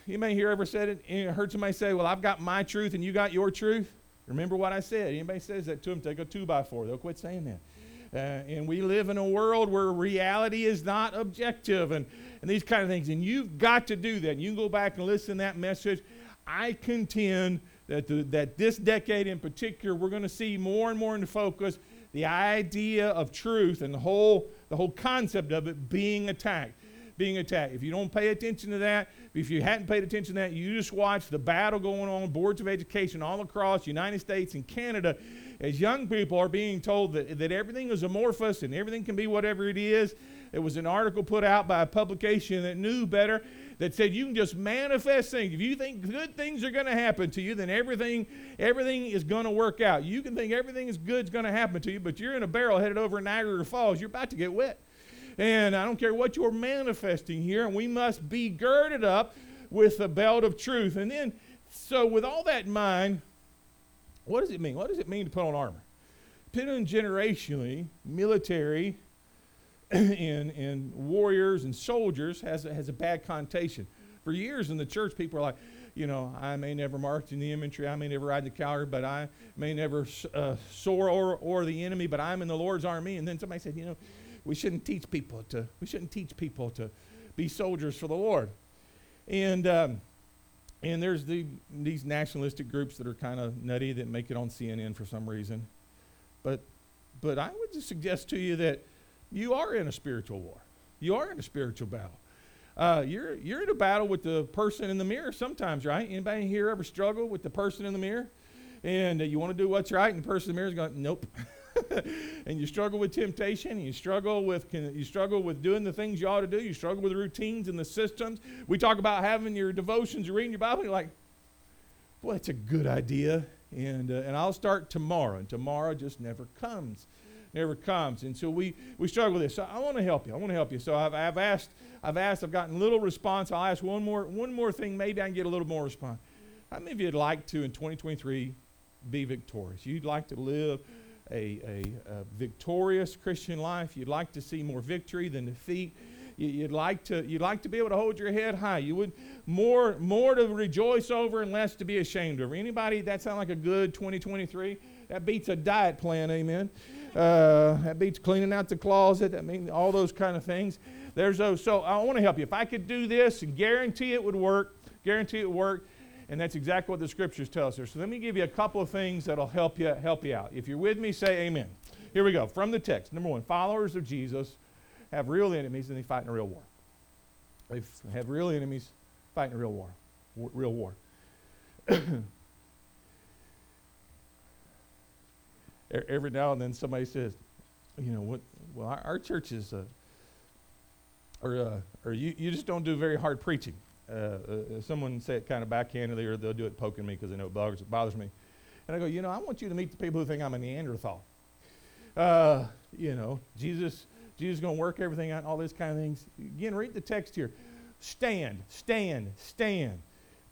Anybody 0.05 0.33
here 0.33 0.49
ever 0.49 0.65
said 0.65 0.89
it? 0.89 1.29
Heard 1.31 1.49
somebody 1.49 1.71
say, 1.71 1.93
"Well, 1.93 2.05
I've 2.05 2.21
got 2.21 2.41
my 2.41 2.63
truth 2.63 2.93
and 2.93 3.01
you 3.01 3.13
got 3.13 3.31
your 3.31 3.49
truth." 3.49 3.89
Remember 4.27 4.57
what 4.57 4.73
I 4.73 4.81
said. 4.81 5.13
Anybody 5.13 5.39
says 5.39 5.65
that 5.67 5.81
to 5.83 5.91
them, 5.91 6.01
take 6.01 6.19
a 6.19 6.25
two 6.25 6.45
by 6.45 6.61
four. 6.61 6.85
They'll 6.85 6.97
quit 6.97 7.17
saying 7.17 7.45
that. 7.45 7.59
Uh, 8.13 8.17
and 8.17 8.67
we 8.67 8.81
live 8.81 9.09
in 9.09 9.17
a 9.17 9.23
world 9.23 9.69
where 9.69 9.91
reality 9.91 10.65
is 10.65 10.83
not 10.83 11.15
objective 11.15 11.91
and, 11.91 12.05
and 12.41 12.49
these 12.49 12.63
kind 12.63 12.83
of 12.83 12.89
things. 12.89 13.07
And 13.07 13.23
you've 13.23 13.57
got 13.57 13.87
to 13.87 13.95
do 13.95 14.19
that. 14.21 14.37
You 14.37 14.49
can 14.49 14.55
go 14.57 14.67
back 14.67 14.97
and 14.97 15.05
listen 15.05 15.37
to 15.37 15.43
that 15.43 15.57
message. 15.57 16.03
I 16.45 16.73
contend 16.73 17.61
that, 17.87 18.07
the, 18.07 18.23
that 18.23 18.57
this 18.57 18.77
decade 18.77 19.27
in 19.27 19.39
particular, 19.39 19.95
we're 19.95 20.09
going 20.09 20.23
to 20.23 20.29
see 20.29 20.57
more 20.57 20.89
and 20.89 20.99
more 20.99 21.15
into 21.15 21.27
focus 21.27 21.79
the 22.11 22.25
idea 22.25 23.09
of 23.09 23.31
truth 23.31 23.81
and 23.81 23.93
the 23.93 23.99
whole, 23.99 24.51
the 24.67 24.75
whole 24.75 24.91
concept 24.91 25.51
of 25.53 25.67
it 25.67 25.89
being 25.89 26.29
attacked. 26.29 26.73
Being 27.17 27.37
attacked. 27.37 27.73
If 27.73 27.83
you 27.83 27.91
don't 27.91 28.11
pay 28.11 28.29
attention 28.29 28.71
to 28.71 28.79
that, 28.79 29.09
if 29.33 29.49
you 29.49 29.61
hadn't 29.61 29.87
paid 29.87 30.03
attention 30.03 30.35
to 30.35 30.41
that, 30.41 30.53
you 30.53 30.75
just 30.75 30.91
watch 30.91 31.27
the 31.27 31.39
battle 31.39 31.79
going 31.79 32.09
on, 32.09 32.29
boards 32.29 32.59
of 32.59 32.67
education 32.67 33.21
all 33.21 33.39
across 33.41 33.81
the 33.81 33.87
United 33.87 34.19
States 34.19 34.55
and 34.55 34.67
Canada, 34.67 35.15
as 35.61 35.79
young 35.79 36.07
people 36.07 36.37
are 36.39 36.49
being 36.49 36.81
told 36.81 37.13
that, 37.13 37.37
that 37.37 37.51
everything 37.51 37.91
is 37.91 38.01
amorphous 38.01 38.63
and 38.63 38.73
everything 38.73 39.03
can 39.03 39.15
be 39.15 39.27
whatever 39.27 39.69
it 39.69 39.77
is. 39.77 40.15
There 40.51 40.61
was 40.61 40.75
an 40.75 40.87
article 40.87 41.23
put 41.23 41.43
out 41.43 41.67
by 41.67 41.83
a 41.83 41.85
publication 41.85 42.63
that 42.63 42.77
knew 42.77 43.05
better 43.05 43.41
that 43.77 43.93
said 43.93 44.13
you 44.13 44.25
can 44.25 44.35
just 44.35 44.55
manifest 44.55 45.31
things. 45.31 45.53
If 45.53 45.61
you 45.61 45.75
think 45.75 46.01
good 46.01 46.35
things 46.35 46.63
are 46.63 46.71
going 46.71 46.87
to 46.87 46.95
happen 46.95 47.29
to 47.31 47.41
you, 47.41 47.55
then 47.55 47.69
everything 47.69 48.25
everything 48.59 49.05
is 49.05 49.23
going 49.23 49.45
to 49.45 49.51
work 49.51 49.81
out. 49.81 50.03
You 50.03 50.21
can 50.21 50.35
think 50.35 50.51
everything 50.51 50.87
is 50.87 50.97
good 50.97 51.25
is 51.25 51.29
going 51.29 51.45
to 51.45 51.51
happen 51.51 51.79
to 51.83 51.91
you, 51.91 51.99
but 51.99 52.19
you're 52.19 52.35
in 52.35 52.43
a 52.43 52.47
barrel 52.47 52.79
headed 52.79 52.97
over 52.97 53.21
Niagara 53.21 53.63
Falls. 53.63 54.01
You're 54.01 54.09
about 54.09 54.31
to 54.31 54.35
get 54.35 54.51
wet. 54.51 54.79
And 55.37 55.75
I 55.75 55.85
don't 55.85 55.97
care 55.97 56.13
what 56.13 56.35
you're 56.35 56.51
manifesting 56.51 57.41
here, 57.41 57.65
and 57.65 57.73
we 57.73 57.87
must 57.87 58.27
be 58.27 58.49
girded 58.49 59.03
up 59.03 59.35
with 59.69 59.97
the 59.99 60.09
belt 60.09 60.43
of 60.43 60.57
truth. 60.57 60.97
And 60.97 61.09
then, 61.09 61.33
so 61.69 62.05
with 62.05 62.25
all 62.25 62.43
that 62.43 62.65
in 62.65 62.71
mind, 62.71 63.21
what 64.25 64.41
does 64.41 64.51
it 64.51 64.61
mean? 64.61 64.75
What 64.75 64.89
does 64.89 64.99
it 64.99 65.09
mean 65.09 65.25
to 65.25 65.31
put 65.31 65.43
on 65.43 65.55
armor? 65.55 65.83
Put 66.51 66.67
on 66.67 66.85
generationally, 66.85 67.87
military 68.03 68.97
and, 69.91 70.51
and 70.51 70.93
warriors 70.93 71.63
and 71.63 71.75
soldiers 71.75 72.41
has, 72.41 72.63
has 72.63 72.89
a 72.89 72.93
bad 72.93 73.25
connotation. 73.25 73.87
For 74.23 74.31
years 74.31 74.69
in 74.69 74.77
the 74.77 74.85
church, 74.85 75.15
people 75.17 75.39
are 75.39 75.41
like, 75.41 75.55
you 75.95 76.07
know, 76.07 76.33
I 76.39 76.55
may 76.55 76.73
never 76.73 76.97
march 76.97 77.31
in 77.31 77.39
the 77.39 77.51
infantry, 77.51 77.87
I 77.87 77.95
may 77.95 78.07
never 78.07 78.27
ride 78.27 78.45
the 78.45 78.49
cavalry, 78.49 78.85
but 78.85 79.03
I 79.03 79.27
may 79.57 79.73
never 79.73 80.07
uh, 80.33 80.55
soar 80.71 81.09
or, 81.09 81.35
or 81.37 81.65
the 81.65 81.83
enemy, 81.83 82.07
but 82.07 82.19
I'm 82.19 82.41
in 82.41 82.47
the 82.47 82.57
Lord's 82.57 82.85
army. 82.85 83.17
And 83.17 83.27
then 83.27 83.39
somebody 83.39 83.59
said, 83.59 83.75
you 83.75 83.85
know, 83.85 83.97
we 84.45 84.55
shouldn't 84.55 84.85
teach 84.85 85.09
people 85.09 85.43
to 85.49 85.67
we 85.79 85.87
shouldn't 85.87 86.11
teach 86.11 86.35
people 86.35 86.69
to 86.71 86.89
be 87.35 87.47
soldiers 87.47 87.97
for 87.97 88.07
the 88.07 88.15
Lord. 88.15 88.49
And 89.27 89.67
um, 89.67 90.01
and 90.83 91.01
there's 91.01 91.25
the, 91.25 91.45
these 91.69 92.05
nationalistic 92.05 92.69
groups 92.69 92.97
that 92.97 93.07
are 93.07 93.13
kind 93.13 93.39
of 93.39 93.63
nutty 93.63 93.93
that 93.93 94.07
make 94.07 94.31
it 94.31 94.37
on 94.37 94.49
CNN 94.49 94.95
for 94.95 95.05
some 95.05 95.29
reason. 95.29 95.67
But 96.43 96.63
but 97.21 97.37
I 97.37 97.51
would 97.51 97.71
just 97.71 97.87
suggest 97.87 98.29
to 98.29 98.39
you 98.39 98.55
that 98.57 98.83
you 99.31 99.53
are 99.53 99.75
in 99.75 99.87
a 99.87 99.91
spiritual 99.91 100.39
war. 100.41 100.57
You 100.99 101.15
are 101.15 101.31
in 101.31 101.39
a 101.39 101.43
spiritual 101.43 101.87
battle. 101.87 102.19
Uh, 102.75 103.03
you're, 103.05 103.35
you're 103.35 103.61
in 103.61 103.69
a 103.69 103.75
battle 103.75 104.07
with 104.07 104.23
the 104.23 104.45
person 104.45 104.89
in 104.89 104.97
the 104.97 105.03
mirror 105.03 105.31
sometimes, 105.31 105.85
right? 105.85 106.07
Anybody 106.09 106.47
here 106.47 106.69
ever 106.69 106.83
struggle 106.83 107.27
with 107.27 107.43
the 107.43 107.49
person 107.49 107.85
in 107.85 107.93
the 107.93 107.99
mirror? 107.99 108.29
And 108.83 109.21
uh, 109.21 109.25
you 109.25 109.39
want 109.39 109.55
to 109.55 109.63
do 109.63 109.69
what's 109.69 109.91
right, 109.91 110.11
and 110.13 110.23
the 110.23 110.27
person 110.27 110.49
in 110.49 110.55
the 110.55 110.59
mirror 110.59 110.69
is 110.69 110.75
going, 110.75 111.01
nope. 111.01 111.25
and 112.45 112.59
you 112.59 112.67
struggle 112.67 112.99
with 112.99 113.11
temptation, 113.13 113.79
you 113.79 113.93
struggle 113.93 114.45
with 114.45 114.73
you 114.73 115.03
struggle 115.03 115.43
with 115.43 115.61
doing 115.61 115.83
the 115.83 115.93
things 115.93 116.21
you 116.21 116.27
ought 116.27 116.41
to 116.41 116.47
do, 116.47 116.59
you 116.59 116.73
struggle 116.73 117.03
with 117.03 117.11
the 117.11 117.17
routines 117.17 117.67
and 117.67 117.77
the 117.77 117.85
systems. 117.85 118.39
We 118.67 118.77
talk 118.77 118.97
about 118.97 119.23
having 119.23 119.55
your 119.55 119.73
devotions, 119.73 120.27
you're 120.27 120.35
reading 120.35 120.51
your 120.51 120.59
Bible, 120.59 120.83
you're 120.83 120.91
like, 120.91 121.09
boy, 122.21 122.33
that's 122.33 122.49
a 122.49 122.53
good 122.53 122.87
idea. 122.87 123.45
And, 123.75 124.11
uh, 124.11 124.15
and 124.25 124.35
I'll 124.35 124.53
start 124.53 124.89
tomorrow, 124.89 125.39
and 125.39 125.47
tomorrow 125.47 125.93
just 125.93 126.19
never 126.19 126.47
comes 126.59 127.07
never 127.53 127.75
comes. 127.75 128.23
And 128.23 128.35
so 128.35 128.49
we, 128.49 128.75
we 128.97 129.07
struggle 129.07 129.33
with 129.33 129.41
this. 129.41 129.55
So 129.55 129.67
I 129.69 129.79
want 129.79 129.97
to 129.97 130.03
help 130.03 130.27
you. 130.27 130.33
I 130.33 130.37
want 130.37 130.49
to 130.49 130.53
help 130.53 130.71
you. 130.71 130.79
So 130.79 130.95
I've, 130.95 131.13
I've 131.13 131.37
asked, 131.37 131.69
I've 132.03 132.17
asked, 132.17 132.43
I've 132.43 132.51
gotten 132.51 132.79
little 132.79 132.99
response. 132.99 133.51
I'll 133.51 133.65
ask 133.65 133.83
one 133.83 134.03
more, 134.03 134.25
one 134.25 134.53
more 134.53 134.71
thing. 134.71 134.97
Maybe 134.97 135.21
I 135.21 135.25
can 135.25 135.33
get 135.33 135.45
a 135.45 135.49
little 135.49 135.67
more 135.67 135.83
response. 135.83 136.19
How 136.71 136.79
many 136.79 136.91
of 136.91 137.01
you'd 137.01 137.13
like 137.13 137.45
to, 137.47 137.63
in 137.63 137.71
2023, 137.71 138.53
be 139.09 139.25
victorious? 139.25 139.85
You'd 139.85 140.05
like 140.05 140.27
to 140.29 140.35
live 140.35 140.79
a, 141.31 141.61
a, 142.07 142.11
a 142.11 142.23
victorious 142.37 143.15
Christian 143.15 143.59
life. 143.59 143.95
You'd 143.95 144.07
like 144.07 144.31
to 144.33 144.41
see 144.41 144.63
more 144.63 144.81
victory 144.81 145.29
than 145.29 145.45
defeat. 145.45 145.95
You'd 146.37 146.71
like 146.71 147.03
to 147.05 147.23
you'd 147.25 147.41
like 147.41 147.61
to 147.61 147.69
be 147.69 147.77
able 147.77 147.89
to 147.89 147.95
hold 147.95 148.17
your 148.17 148.31
head 148.31 148.55
high. 148.55 148.79
You 148.79 148.95
would 148.95 149.11
more 149.45 149.97
more 149.99 150.33
to 150.33 150.47
rejoice 150.47 151.11
over 151.11 151.41
and 151.43 151.51
less 151.51 151.75
to 151.75 151.85
be 151.85 151.99
ashamed 151.99 152.41
over. 152.41 152.55
Anybody 152.55 153.01
that 153.01 153.21
sound 153.21 153.37
like 153.37 153.49
a 153.49 153.55
good 153.55 153.93
2023? 153.93 154.77
That 155.09 155.25
beats 155.25 155.49
a 155.49 155.55
diet 155.55 155.97
plan, 155.97 156.31
amen. 156.31 156.69
Uh, 157.15 157.73
that 157.83 157.99
beats 157.99 158.17
cleaning 158.17 158.53
out 158.53 158.69
the 158.69 158.77
closet. 158.77 159.35
I 159.35 159.41
mean, 159.41 159.69
all 159.69 159.91
those 159.91 160.11
kind 160.11 160.37
of 160.37 160.43
things. 160.43 160.79
There's 161.13 161.37
those. 161.37 161.63
So 161.63 161.81
I 161.81 161.97
want 161.97 162.17
to 162.17 162.21
help 162.23 162.37
you. 162.37 162.43
If 162.43 162.53
I 162.53 162.65
could 162.65 162.87
do 162.87 163.07
this 163.07 163.41
and 163.41 163.55
guarantee 163.55 164.13
it 164.13 164.23
would 164.23 164.35
work, 164.35 164.77
guarantee 165.03 165.41
it 165.41 165.49
would 165.49 165.57
work, 165.57 165.87
and 166.31 166.39
that's 166.39 166.55
exactly 166.55 166.93
what 166.93 166.99
the 167.01 167.07
scriptures 167.09 167.49
tell 167.49 167.67
us 167.67 167.75
there. 167.75 167.85
So 167.85 167.99
let 167.99 168.07
me 168.07 168.17
give 168.17 168.37
you 168.37 168.43
a 168.43 168.47
couple 168.47 168.79
of 168.79 168.89
things 168.89 169.25
that'll 169.25 169.47
help 169.47 169.77
you 169.77 169.87
help 169.87 170.23
you 170.23 170.33
out. 170.33 170.49
If 170.53 170.65
you're 170.65 170.77
with 170.77 170.97
me, 170.97 171.11
say 171.11 171.41
amen. 171.41 171.67
Here 172.13 172.23
we 172.23 172.31
go. 172.31 172.47
From 172.47 172.71
the 172.71 172.79
text. 172.79 173.11
Number 173.11 173.27
one, 173.27 173.43
followers 173.43 173.97
of 173.97 174.05
Jesus 174.05 174.55
have 175.11 175.27
real 175.27 175.53
enemies 175.53 175.89
and 175.89 175.97
they 175.97 176.03
fight 176.03 176.23
in 176.23 176.29
a 176.29 176.31
real 176.31 176.47
war. 176.47 176.63
They 177.69 177.81
have 178.13 178.29
real 178.29 178.49
enemies 178.49 178.87
fighting 179.35 179.53
a 179.55 179.57
real 179.57 179.73
war. 179.73 179.89
Real 180.37 180.71
war. 180.73 180.95
every 186.07 186.29
now 186.29 186.53
and 186.53 186.61
then 186.61 186.71
somebody 186.71 187.03
says, 187.03 187.33
you 188.01 188.13
know, 188.13 188.21
what? 188.21 188.39
Well, 188.73 188.87
our, 188.87 189.01
our 189.03 189.19
church 189.19 189.51
is, 189.51 189.73
uh, 189.73 189.83
or, 191.41 191.57
uh, 191.57 191.81
or 192.05 192.13
you, 192.13 192.33
you 192.37 192.51
just 192.51 192.65
don't 192.65 192.85
do 192.85 192.95
very 192.95 193.19
hard 193.19 193.41
preaching. 193.41 193.73
Uh, 194.11 194.15
uh, 194.15 194.81
someone 194.81 195.19
say 195.21 195.35
it 195.35 195.47
kind 195.47 195.63
of 195.63 195.69
backhandedly, 195.69 196.25
or 196.25 196.37
they'll 196.37 196.53
do 196.53 196.65
it 196.65 196.77
poking 196.77 197.05
me 197.05 197.15
because 197.15 197.29
they 197.29 197.37
know 197.37 197.45
it 197.45 197.53
bothers, 197.53 197.81
bothers 197.81 198.15
me. 198.15 198.29
And 198.87 198.95
I 198.95 198.99
go, 198.99 199.05
you 199.05 199.21
know, 199.21 199.29
I 199.29 199.37
want 199.37 199.61
you 199.61 199.69
to 199.69 199.75
meet 199.75 199.91
the 199.91 199.97
people 199.97 200.19
who 200.19 200.25
think 200.25 200.41
I'm 200.41 200.53
a 200.53 200.59
Neanderthal. 200.59 201.23
Uh, 202.17 202.65
you 202.97 203.15
know, 203.15 203.39
Jesus, 203.57 204.05
Jesus 204.37 204.55
is 204.55 204.59
going 204.59 204.75
to 204.75 204.79
work 204.79 204.99
everything 204.99 205.31
out, 205.31 205.45
all 205.45 205.57
these 205.57 205.73
kind 205.73 205.91
of 205.91 205.97
things. 205.97 206.25
Again, 206.39 206.75
read 206.75 206.93
the 206.93 207.01
text 207.01 207.35
here. 207.35 207.51
Stand, 207.99 208.63
stand, 208.67 209.31
stand. 209.37 210.01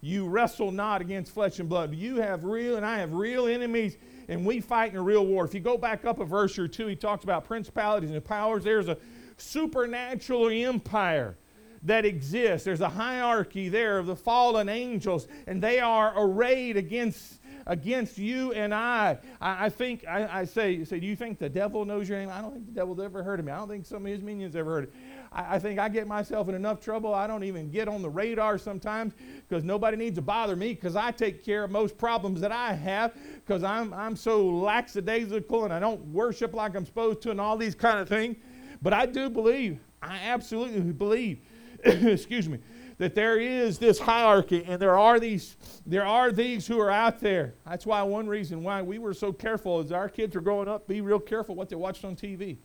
You 0.02 0.28
wrestle 0.28 0.72
not 0.72 1.02
against 1.02 1.34
flesh 1.34 1.60
and 1.60 1.68
blood. 1.68 1.94
You 1.94 2.22
have 2.22 2.46
real, 2.46 2.78
and 2.78 2.86
I 2.86 3.00
have 3.00 3.14
real 3.14 3.48
enemies 3.48 3.98
and 4.30 4.46
we 4.46 4.62
fight 4.62 4.92
in 4.92 4.98
a 4.98 5.02
real 5.02 5.26
war. 5.26 5.44
If 5.44 5.54
you 5.54 5.60
go 5.60 5.76
back 5.78 6.06
up 6.06 6.20
a 6.20 6.26
verse 6.26 6.58
or 6.58 6.68
two, 6.68 6.86
he 6.86 6.96
talks 6.96 7.24
about 7.24 7.46
principalities 7.46 8.12
and 8.12 8.24
powers. 8.24 8.64
There's 8.64 8.88
a 8.88 8.98
supernatural 9.38 10.50
empire 10.50 11.36
that 11.84 12.06
exists. 12.06 12.66
There's 12.66 12.82
a 12.82 12.90
hierarchy 12.90 13.70
there 13.70 13.98
of 13.98 14.08
the 14.08 14.16
fallen 14.16 14.70
angels, 14.70 15.28
and 15.48 15.62
they 15.62 15.80
are 15.80 16.14
arrayed 16.16 16.78
against 16.78 17.40
against 17.70 18.18
you 18.18 18.52
and 18.54 18.74
I. 18.74 19.20
I, 19.40 19.66
I 19.66 19.70
think 19.70 20.04
I, 20.08 20.40
I, 20.40 20.46
say, 20.46 20.84
say, 20.84 21.00
do 21.00 21.06
you 21.06 21.16
think 21.16 21.38
the 21.38 21.50
devil 21.50 21.86
knows 21.86 22.10
your 22.10 22.18
name? 22.18 22.30
I 22.30 22.42
don't 22.42 22.54
think 22.54 22.66
the 22.66 22.72
devil's 22.72 23.00
ever 23.00 23.22
heard 23.24 23.40
of 23.40 23.46
me. 23.46 23.52
I 23.52 23.58
don't 23.58 23.70
think 23.70 23.86
some 23.86 24.06
of 24.06 24.12
his 24.12 24.22
minions 24.22 24.56
ever 24.56 24.72
heard 24.72 24.84
of 24.86 24.94
me. 24.94 25.00
I, 25.32 25.56
I 25.56 25.60
think 25.60 25.80
I 25.80 25.88
get 25.88 26.08
myself 26.08 26.50
in 26.50 26.56
enough 26.56 26.82
trouble. 26.82 27.14
I 27.14 27.28
don't 27.28 27.44
even 27.44 27.70
get 27.70 27.88
on 27.88 28.02
the 28.02 28.10
radar 28.10 28.58
sometimes 28.58 29.14
because 29.48 29.64
nobody 29.64 29.98
needs 29.98 30.16
to 30.16 30.22
bother 30.22 30.56
me 30.56 30.74
because 30.74 30.96
I 30.96 31.12
take 31.12 31.46
care 31.46 31.64
of 31.64 31.72
most 31.72 31.98
problems 31.98 32.42
that 32.42 32.52
I 32.52 32.74
have 32.74 33.14
because 33.46 33.64
I'm, 33.64 33.94
I'm 33.94 34.16
so 34.16 34.46
lackadaisical 34.46 35.66
and 35.66 35.74
I 35.74 35.80
don't 35.80 36.04
worship 36.08 36.54
like 36.54 36.76
I'm 36.76 36.86
supposed 36.86 37.22
to 37.22 37.32
and 37.32 37.40
all 37.40 37.56
these 37.56 37.76
kind 37.76 38.00
of 38.00 38.10
things. 38.10 38.38
But 38.82 38.94
I 38.94 39.06
do 39.06 39.30
believe, 39.30 39.80
I 40.02 40.18
absolutely 40.24 40.80
believe, 40.94 41.40
excuse 41.86 42.50
me, 42.50 42.60
that 42.98 43.16
there 43.16 43.40
is 43.40 43.78
this 43.78 44.00
hierarchy 44.00 44.64
and 44.68 44.82
there 44.82 44.98
are 44.98 45.20
these 45.20 45.56
there 45.86 46.06
are 46.06 46.32
these 46.32 46.68
who 46.68 46.80
are 46.80 46.92
out 46.92 47.20
there 47.20 47.56
that's 47.66 47.86
why 47.86 48.04
one 48.04 48.28
reason 48.28 48.62
why 48.62 48.82
we 48.82 49.00
were 49.00 49.14
so 49.14 49.32
careful 49.32 49.80
as 49.80 49.92
our 49.92 50.10
kids 50.10 50.36
are 50.36 50.42
growing 50.42 50.68
up 50.68 50.86
be 50.86 51.00
real 51.00 51.20
careful 51.20 51.56
what 51.56 51.70
they 51.70 51.78
watched 51.78 52.04
on 52.04 52.14
tv 52.16 52.58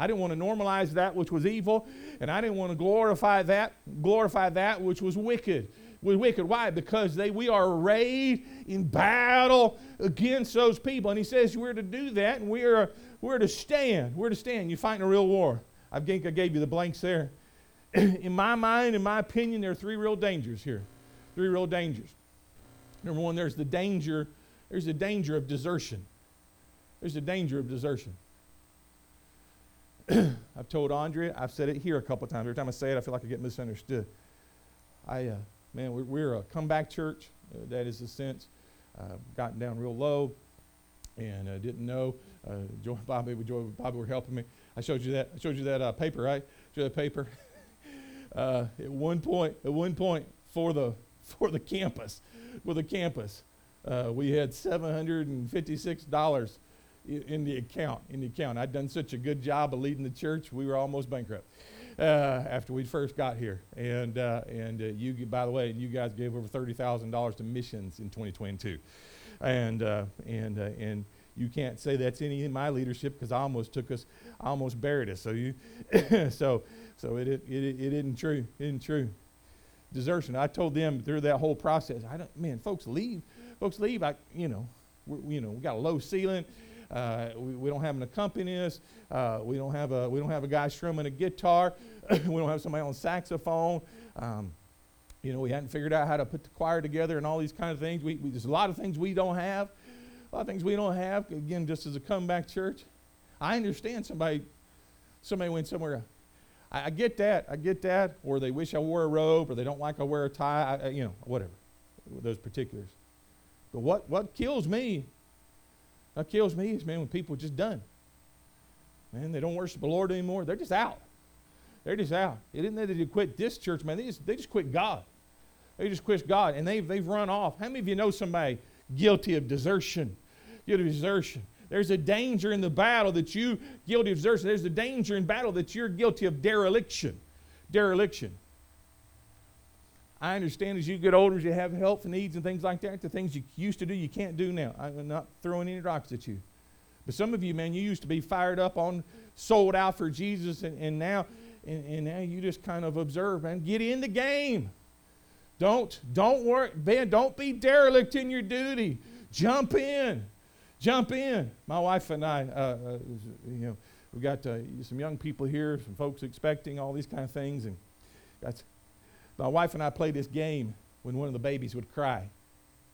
I 0.00 0.06
didn't 0.06 0.20
want 0.20 0.32
to 0.32 0.38
normalize 0.38 0.92
that 0.92 1.14
which 1.14 1.30
was 1.30 1.44
evil, 1.44 1.86
and 2.20 2.30
I 2.30 2.40
didn't 2.40 2.56
want 2.56 2.72
to 2.72 2.76
glorify 2.76 3.42
that, 3.42 3.74
glorify 4.00 4.48
that 4.48 4.80
which 4.80 5.02
was 5.02 5.14
wicked. 5.14 5.70
Was 6.00 6.16
wicked. 6.16 6.46
Why? 6.46 6.70
Because 6.70 7.14
they 7.14 7.30
we 7.30 7.50
are 7.50 7.68
arrayed 7.68 8.46
in 8.66 8.84
battle 8.84 9.78
against 9.98 10.54
those 10.54 10.78
people. 10.78 11.10
And 11.10 11.18
he 11.18 11.24
says 11.24 11.54
we're 11.54 11.74
to 11.74 11.82
do 11.82 12.08
that, 12.12 12.40
and 12.40 12.48
we're 12.48 12.90
we're 13.20 13.38
to 13.38 13.46
stand. 13.46 14.16
We're 14.16 14.30
to 14.30 14.36
stand. 14.36 14.70
You 14.70 14.78
fight 14.78 14.96
in 14.96 15.02
a 15.02 15.06
real 15.06 15.26
war. 15.26 15.62
I 15.92 16.00
think 16.00 16.24
I 16.24 16.30
gave 16.30 16.54
you 16.54 16.60
the 16.60 16.66
blanks 16.66 17.02
there. 17.02 17.32
in 17.94 18.32
my 18.32 18.54
mind, 18.54 18.94
in 18.94 19.02
my 19.02 19.18
opinion, 19.18 19.60
there 19.60 19.70
are 19.70 19.74
three 19.74 19.96
real 19.96 20.16
dangers 20.16 20.62
here. 20.62 20.82
Three 21.34 21.48
real 21.48 21.66
dangers. 21.66 22.10
Number 23.02 23.20
one, 23.20 23.34
there's 23.34 23.54
the 23.54 23.64
danger, 23.64 24.28
there's 24.68 24.84
the 24.84 24.92
danger 24.92 25.36
of 25.36 25.48
desertion. 25.48 26.04
There's 27.00 27.14
the 27.14 27.20
danger 27.20 27.58
of 27.58 27.68
desertion. 27.68 28.14
I've 30.10 30.68
told 30.68 30.92
Andrea, 30.92 31.34
I've 31.36 31.52
said 31.52 31.68
it 31.68 31.76
here 31.76 31.96
a 31.96 32.02
couple 32.02 32.26
times. 32.26 32.42
Every 32.42 32.54
time 32.54 32.68
I 32.68 32.72
say 32.72 32.92
it, 32.92 32.98
I 32.98 33.00
feel 33.00 33.12
like 33.12 33.24
I 33.24 33.28
get 33.28 33.40
misunderstood. 33.40 34.06
I, 35.08 35.28
uh, 35.28 35.36
man, 35.72 35.92
we're, 35.92 36.04
we're, 36.04 36.34
a 36.34 36.42
comeback 36.42 36.90
church. 36.90 37.30
Uh, 37.54 37.64
that 37.68 37.86
is 37.86 38.00
the 38.00 38.08
sense. 38.08 38.48
Uh, 38.98 39.14
gotten 39.36 39.58
down 39.58 39.78
real 39.78 39.96
low 39.96 40.32
and 41.16 41.48
uh, 41.48 41.58
didn't 41.58 41.84
know. 41.84 42.16
Uh, 42.48 42.54
Joy, 42.82 42.98
Bobby, 43.06 43.34
Joy, 43.44 43.62
Bobby 43.62 43.98
were 43.98 44.06
helping 44.06 44.34
me. 44.34 44.44
I 44.76 44.80
showed 44.80 45.02
you 45.02 45.12
that. 45.12 45.30
I 45.34 45.38
showed 45.38 45.56
you 45.56 45.64
that 45.64 45.80
uh, 45.80 45.92
paper, 45.92 46.22
right? 46.22 46.44
Showed 46.74 46.84
the 46.84 46.90
paper. 46.90 47.26
uh, 48.34 48.66
at 48.78 48.90
one 48.90 49.20
point, 49.20 49.56
at 49.64 49.72
one 49.72 49.94
point 49.94 50.26
for 50.48 50.72
the 50.72 50.94
for 51.22 51.50
the 51.50 51.60
campus, 51.60 52.22
for 52.64 52.74
the 52.74 52.82
campus, 52.82 53.42
uh, 53.84 54.10
we 54.12 54.30
had 54.30 54.52
seven 54.54 54.92
hundred 54.92 55.28
and 55.28 55.50
fifty-six 55.50 56.04
dollars 56.04 56.58
in 57.06 57.44
the 57.44 57.56
account. 57.56 58.02
In 58.10 58.20
the 58.20 58.26
account, 58.26 58.58
I'd 58.58 58.72
done 58.72 58.88
such 58.88 59.12
a 59.12 59.18
good 59.18 59.42
job 59.42 59.74
of 59.74 59.80
leading 59.80 60.04
the 60.04 60.10
church, 60.10 60.52
we 60.52 60.66
were 60.66 60.76
almost 60.76 61.08
bankrupt 61.08 61.46
uh, 61.98 62.44
after 62.48 62.72
we 62.72 62.84
first 62.84 63.16
got 63.16 63.36
here. 63.36 63.62
And 63.76 64.18
uh, 64.18 64.42
and 64.48 64.80
uh, 64.80 64.86
you, 64.86 65.26
by 65.26 65.44
the 65.44 65.52
way, 65.52 65.70
you 65.72 65.88
guys 65.88 66.14
gave 66.14 66.34
over 66.34 66.48
thirty 66.48 66.72
thousand 66.72 67.10
dollars 67.10 67.36
to 67.36 67.44
missions 67.44 68.00
in 68.00 68.10
2022, 68.10 68.78
and 69.40 69.82
uh, 69.82 70.04
and 70.26 70.58
and 70.58 71.04
you 71.36 71.48
can't 71.48 71.78
say 71.78 71.96
that's 71.96 72.22
any 72.22 72.44
in 72.44 72.52
my 72.52 72.70
leadership 72.70 73.14
because 73.14 73.32
I 73.32 73.38
almost 73.38 73.72
took 73.72 73.90
us, 73.90 74.06
I 74.40 74.48
almost 74.48 74.80
buried 74.80 75.08
us. 75.08 75.20
So 75.20 75.30
you, 75.30 75.54
so 76.30 76.64
so 77.00 77.16
it, 77.16 77.28
it 77.28 77.42
it 77.48 77.64
it 77.80 77.92
isn't 77.94 78.16
true. 78.16 78.46
It 78.58 78.64
isn't 78.64 78.82
true. 78.82 79.08
Desertion. 79.92 80.36
I 80.36 80.46
told 80.46 80.74
them 80.74 81.00
through 81.00 81.22
that 81.22 81.38
whole 81.38 81.54
process. 81.56 82.02
I 82.08 82.18
don't, 82.18 82.36
man, 82.36 82.58
folks 82.58 82.86
leave. 82.86 83.22
Folks 83.58 83.78
leave. 83.80 84.02
I, 84.02 84.14
you 84.34 84.48
know, 84.48 84.68
we, 85.06 85.34
you 85.34 85.40
know, 85.40 85.50
we 85.50 85.60
got 85.60 85.76
a 85.76 85.78
low 85.78 85.98
ceiling. 85.98 86.44
Uh, 86.90 87.30
we, 87.36 87.56
we, 87.56 87.70
don't 87.70 87.80
have 87.80 87.96
an 87.96 88.02
accompanist. 88.02 88.82
Uh, 89.10 89.40
we 89.42 89.56
don't 89.56 89.72
have 89.72 89.92
a 89.92 90.10
we 90.10 90.20
don't 90.20 90.30
have 90.30 90.44
a 90.44 90.48
guy 90.48 90.68
strumming 90.68 91.06
a 91.06 91.10
guitar. 91.10 91.74
we 92.10 92.18
don't 92.18 92.48
have 92.48 92.60
somebody 92.60 92.82
on 92.82 92.92
saxophone. 92.92 93.80
Um, 94.16 94.52
you 95.22 95.32
know, 95.32 95.40
we 95.40 95.50
hadn't 95.50 95.68
figured 95.70 95.92
out 95.92 96.06
how 96.06 96.18
to 96.18 96.26
put 96.26 96.44
the 96.44 96.50
choir 96.50 96.82
together 96.82 97.16
and 97.16 97.26
all 97.26 97.38
these 97.38 97.52
kind 97.52 97.70
of 97.70 97.78
things. 97.78 98.02
We, 98.02 98.16
we, 98.16 98.30
there's 98.30 98.44
a 98.44 98.50
lot 98.50 98.68
of 98.68 98.76
things 98.76 98.98
we 98.98 99.14
don't 99.14 99.36
have. 99.36 99.68
A 100.32 100.36
lot 100.36 100.40
of 100.42 100.46
things 100.46 100.64
we 100.64 100.76
don't 100.76 100.96
have. 100.96 101.30
Again, 101.30 101.66
just 101.66 101.86
as 101.86 101.96
a 101.96 102.00
comeback 102.00 102.46
church, 102.46 102.84
I 103.40 103.56
understand 103.56 104.04
somebody 104.04 104.42
somebody 105.22 105.48
went 105.48 105.66
somewhere. 105.66 106.04
I, 106.70 106.86
I 106.86 106.90
get 106.90 107.16
that. 107.18 107.46
I 107.50 107.56
get 107.56 107.82
that. 107.82 108.16
Or 108.22 108.40
they 108.40 108.50
wish 108.50 108.74
I 108.74 108.78
wore 108.78 109.02
a 109.02 109.08
robe, 109.08 109.50
or 109.50 109.54
they 109.54 109.64
don't 109.64 109.80
like 109.80 110.00
I 110.00 110.04
wear 110.04 110.24
a 110.24 110.30
tie. 110.30 110.78
I, 110.82 110.88
you 110.88 111.04
know, 111.04 111.14
whatever. 111.24 111.50
Those 112.22 112.38
particulars. 112.38 112.88
But 113.72 113.80
what 113.80 114.08
what 114.08 114.34
kills 114.34 114.66
me 114.66 115.04
what 116.14 116.28
kills 116.28 116.56
me 116.56 116.70
is, 116.70 116.84
man, 116.84 116.98
when 116.98 117.08
people 117.08 117.34
are 117.34 117.38
just 117.38 117.56
done. 117.56 117.80
Man, 119.12 119.32
they 119.32 119.40
don't 119.40 119.54
worship 119.54 119.80
the 119.80 119.86
Lord 119.86 120.12
anymore. 120.12 120.44
They're 120.44 120.56
just 120.56 120.72
out. 120.72 120.98
They're 121.84 121.96
just 121.96 122.12
out. 122.12 122.38
It 122.52 122.64
isn't 122.64 122.74
that 122.74 122.86
they 122.86 123.06
quit 123.06 123.36
this 123.36 123.58
church, 123.58 123.84
man. 123.84 123.96
They 123.96 124.04
just, 124.04 124.26
they 124.26 124.36
just 124.36 124.50
quit 124.50 124.70
God. 124.70 125.02
They 125.78 125.88
just 125.88 126.04
quit 126.04 126.28
God, 126.28 126.54
and 126.56 126.66
they've, 126.68 126.86
they've 126.86 127.06
run 127.06 127.30
off. 127.30 127.58
How 127.58 127.66
many 127.66 127.78
of 127.78 127.88
you 127.88 127.94
know 127.94 128.10
somebody 128.10 128.58
guilty 128.94 129.34
of 129.36 129.48
desertion? 129.48 130.14
Guilty 130.66 130.86
of 130.86 130.92
desertion. 130.92 131.42
There's 131.70 131.90
a 131.90 131.96
danger 131.96 132.52
in 132.52 132.60
the 132.60 132.68
battle 132.68 133.12
that 133.12 133.34
you 133.34 133.58
guilty 133.86 134.10
of 134.10 134.18
desertion. 134.18 134.48
There's 134.48 134.64
a 134.64 134.70
danger 134.70 135.16
in 135.16 135.24
battle 135.24 135.52
that 135.52 135.74
you're 135.74 135.88
guilty 135.88 136.26
of 136.26 136.42
dereliction. 136.42 137.18
Dereliction. 137.70 138.36
I 140.20 140.36
understand 140.36 140.76
as 140.76 140.86
you 140.86 140.98
get 140.98 141.14
older, 141.14 141.38
as 141.38 141.44
you 141.44 141.52
have 141.52 141.72
health 141.72 142.04
needs 142.04 142.34
and 142.34 142.44
things 142.44 142.62
like 142.62 142.82
that, 142.82 143.00
the 143.00 143.08
things 143.08 143.34
you 143.34 143.42
used 143.56 143.78
to 143.78 143.86
do, 143.86 143.94
you 143.94 144.08
can't 144.08 144.36
do 144.36 144.52
now. 144.52 144.74
I'm 144.78 145.08
not 145.08 145.28
throwing 145.42 145.66
any 145.68 145.80
rocks 145.80 146.12
at 146.12 146.26
you. 146.26 146.42
But 147.06 147.14
some 147.14 147.32
of 147.32 147.42
you, 147.42 147.54
man, 147.54 147.72
you 147.72 147.80
used 147.80 148.02
to 148.02 148.08
be 148.08 148.20
fired 148.20 148.58
up 148.58 148.76
on, 148.76 149.02
sold 149.34 149.74
out 149.74 149.96
for 149.96 150.10
Jesus, 150.10 150.62
and, 150.62 150.78
and 150.78 150.98
now 150.98 151.24
and, 151.66 151.84
and 151.84 152.04
now 152.04 152.20
you 152.20 152.40
just 152.40 152.62
kind 152.62 152.84
of 152.84 152.96
observe, 152.96 153.42
man. 153.42 153.60
Get 153.60 153.80
in 153.82 154.00
the 154.00 154.08
game. 154.08 154.70
Don't, 155.58 156.00
don't 156.12 156.44
work, 156.44 156.74
man, 156.76 157.10
don't 157.10 157.36
be 157.36 157.52
derelict 157.52 158.14
in 158.14 158.30
your 158.30 158.42
duty. 158.42 158.98
Jump 159.30 159.74
in. 159.74 160.26
Jump 160.80 161.12
in. 161.12 161.50
My 161.66 161.78
wife 161.78 162.08
and 162.08 162.24
I, 162.24 162.44
uh, 162.44 162.58
uh, 162.58 162.98
you 163.46 163.66
know, 163.66 163.76
we've 164.12 164.22
got 164.22 164.44
uh, 164.46 164.58
some 164.82 164.98
young 164.98 165.18
people 165.18 165.46
here, 165.46 165.78
some 165.84 165.94
folks 165.94 166.22
expecting 166.22 166.78
all 166.78 166.94
these 166.94 167.06
kind 167.06 167.22
of 167.22 167.30
things, 167.30 167.66
and 167.66 167.76
got 168.42 168.62
my 169.36 169.46
wife 169.46 169.74
and 169.74 169.82
I 169.82 169.90
played 169.90 170.14
this 170.14 170.26
game 170.26 170.74
when 171.02 171.16
one 171.16 171.26
of 171.26 171.34
the 171.34 171.38
babies 171.38 171.74
would 171.74 171.92
cry. 171.92 172.28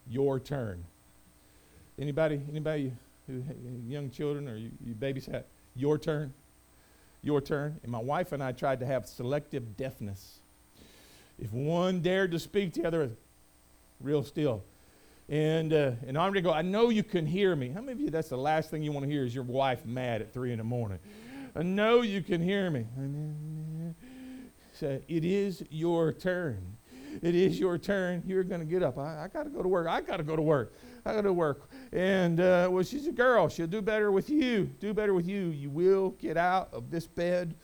Your 0.08 0.40
turn. 0.40 0.84
Anybody, 1.98 2.40
anybody 2.50 2.92
young 3.86 4.10
children 4.10 4.48
or 4.48 4.56
you, 4.56 4.70
you 4.84 4.94
babysat? 4.94 5.44
Your 5.76 5.98
turn. 5.98 6.32
Your 7.22 7.40
turn. 7.40 7.78
And 7.82 7.90
my 7.90 7.98
wife 7.98 8.32
and 8.32 8.42
I 8.42 8.52
tried 8.52 8.80
to 8.80 8.86
have 8.86 9.06
selective 9.06 9.76
deafness. 9.76 10.40
If 11.38 11.52
one 11.52 12.00
dared 12.00 12.32
to 12.32 12.38
speak, 12.38 12.72
to 12.74 12.82
the 12.82 12.88
other 12.88 13.10
real 14.00 14.22
still. 14.22 14.62
And 15.28 15.72
uh, 15.72 15.92
and 16.06 16.16
I'm 16.16 16.30
gonna 16.30 16.40
go. 16.40 16.52
I 16.52 16.62
know 16.62 16.90
you 16.90 17.02
can 17.02 17.26
hear 17.26 17.56
me. 17.56 17.70
How 17.70 17.80
many 17.80 17.92
of 17.92 18.00
you? 18.00 18.10
That's 18.10 18.28
the 18.28 18.38
last 18.38 18.70
thing 18.70 18.82
you 18.82 18.92
want 18.92 19.06
to 19.06 19.10
hear 19.10 19.24
is 19.24 19.34
your 19.34 19.44
wife 19.44 19.84
mad 19.84 20.22
at 20.22 20.32
three 20.32 20.52
in 20.52 20.58
the 20.58 20.64
morning. 20.64 21.00
I 21.56 21.62
know 21.62 22.02
you 22.02 22.22
can 22.22 22.40
hear 22.40 22.70
me. 22.70 22.86
Say, 24.72 25.02
it 25.08 25.24
is 25.24 25.64
your 25.70 26.12
turn. 26.12 26.76
It 27.22 27.34
is 27.34 27.58
your 27.58 27.78
turn. 27.78 28.22
You're 28.26 28.44
going 28.44 28.60
to 28.60 28.66
get 28.66 28.82
up. 28.82 28.98
I, 28.98 29.24
I 29.24 29.28
got 29.28 29.44
to 29.44 29.50
go 29.50 29.62
to 29.62 29.68
work. 29.68 29.86
I 29.86 30.02
got 30.02 30.18
to 30.18 30.22
go 30.22 30.36
to 30.36 30.42
work. 30.42 30.74
I 31.06 31.14
got 31.14 31.22
to 31.22 31.32
work. 31.32 31.70
And, 31.92 32.40
uh, 32.40 32.68
well, 32.70 32.84
she's 32.84 33.06
a 33.06 33.12
girl. 33.12 33.48
She'll 33.48 33.66
do 33.66 33.80
better 33.80 34.12
with 34.12 34.28
you. 34.28 34.64
Do 34.80 34.92
better 34.92 35.14
with 35.14 35.26
you. 35.26 35.46
You 35.46 35.70
will 35.70 36.10
get 36.10 36.36
out 36.36 36.68
of 36.74 36.90
this 36.90 37.06
bed 37.06 37.54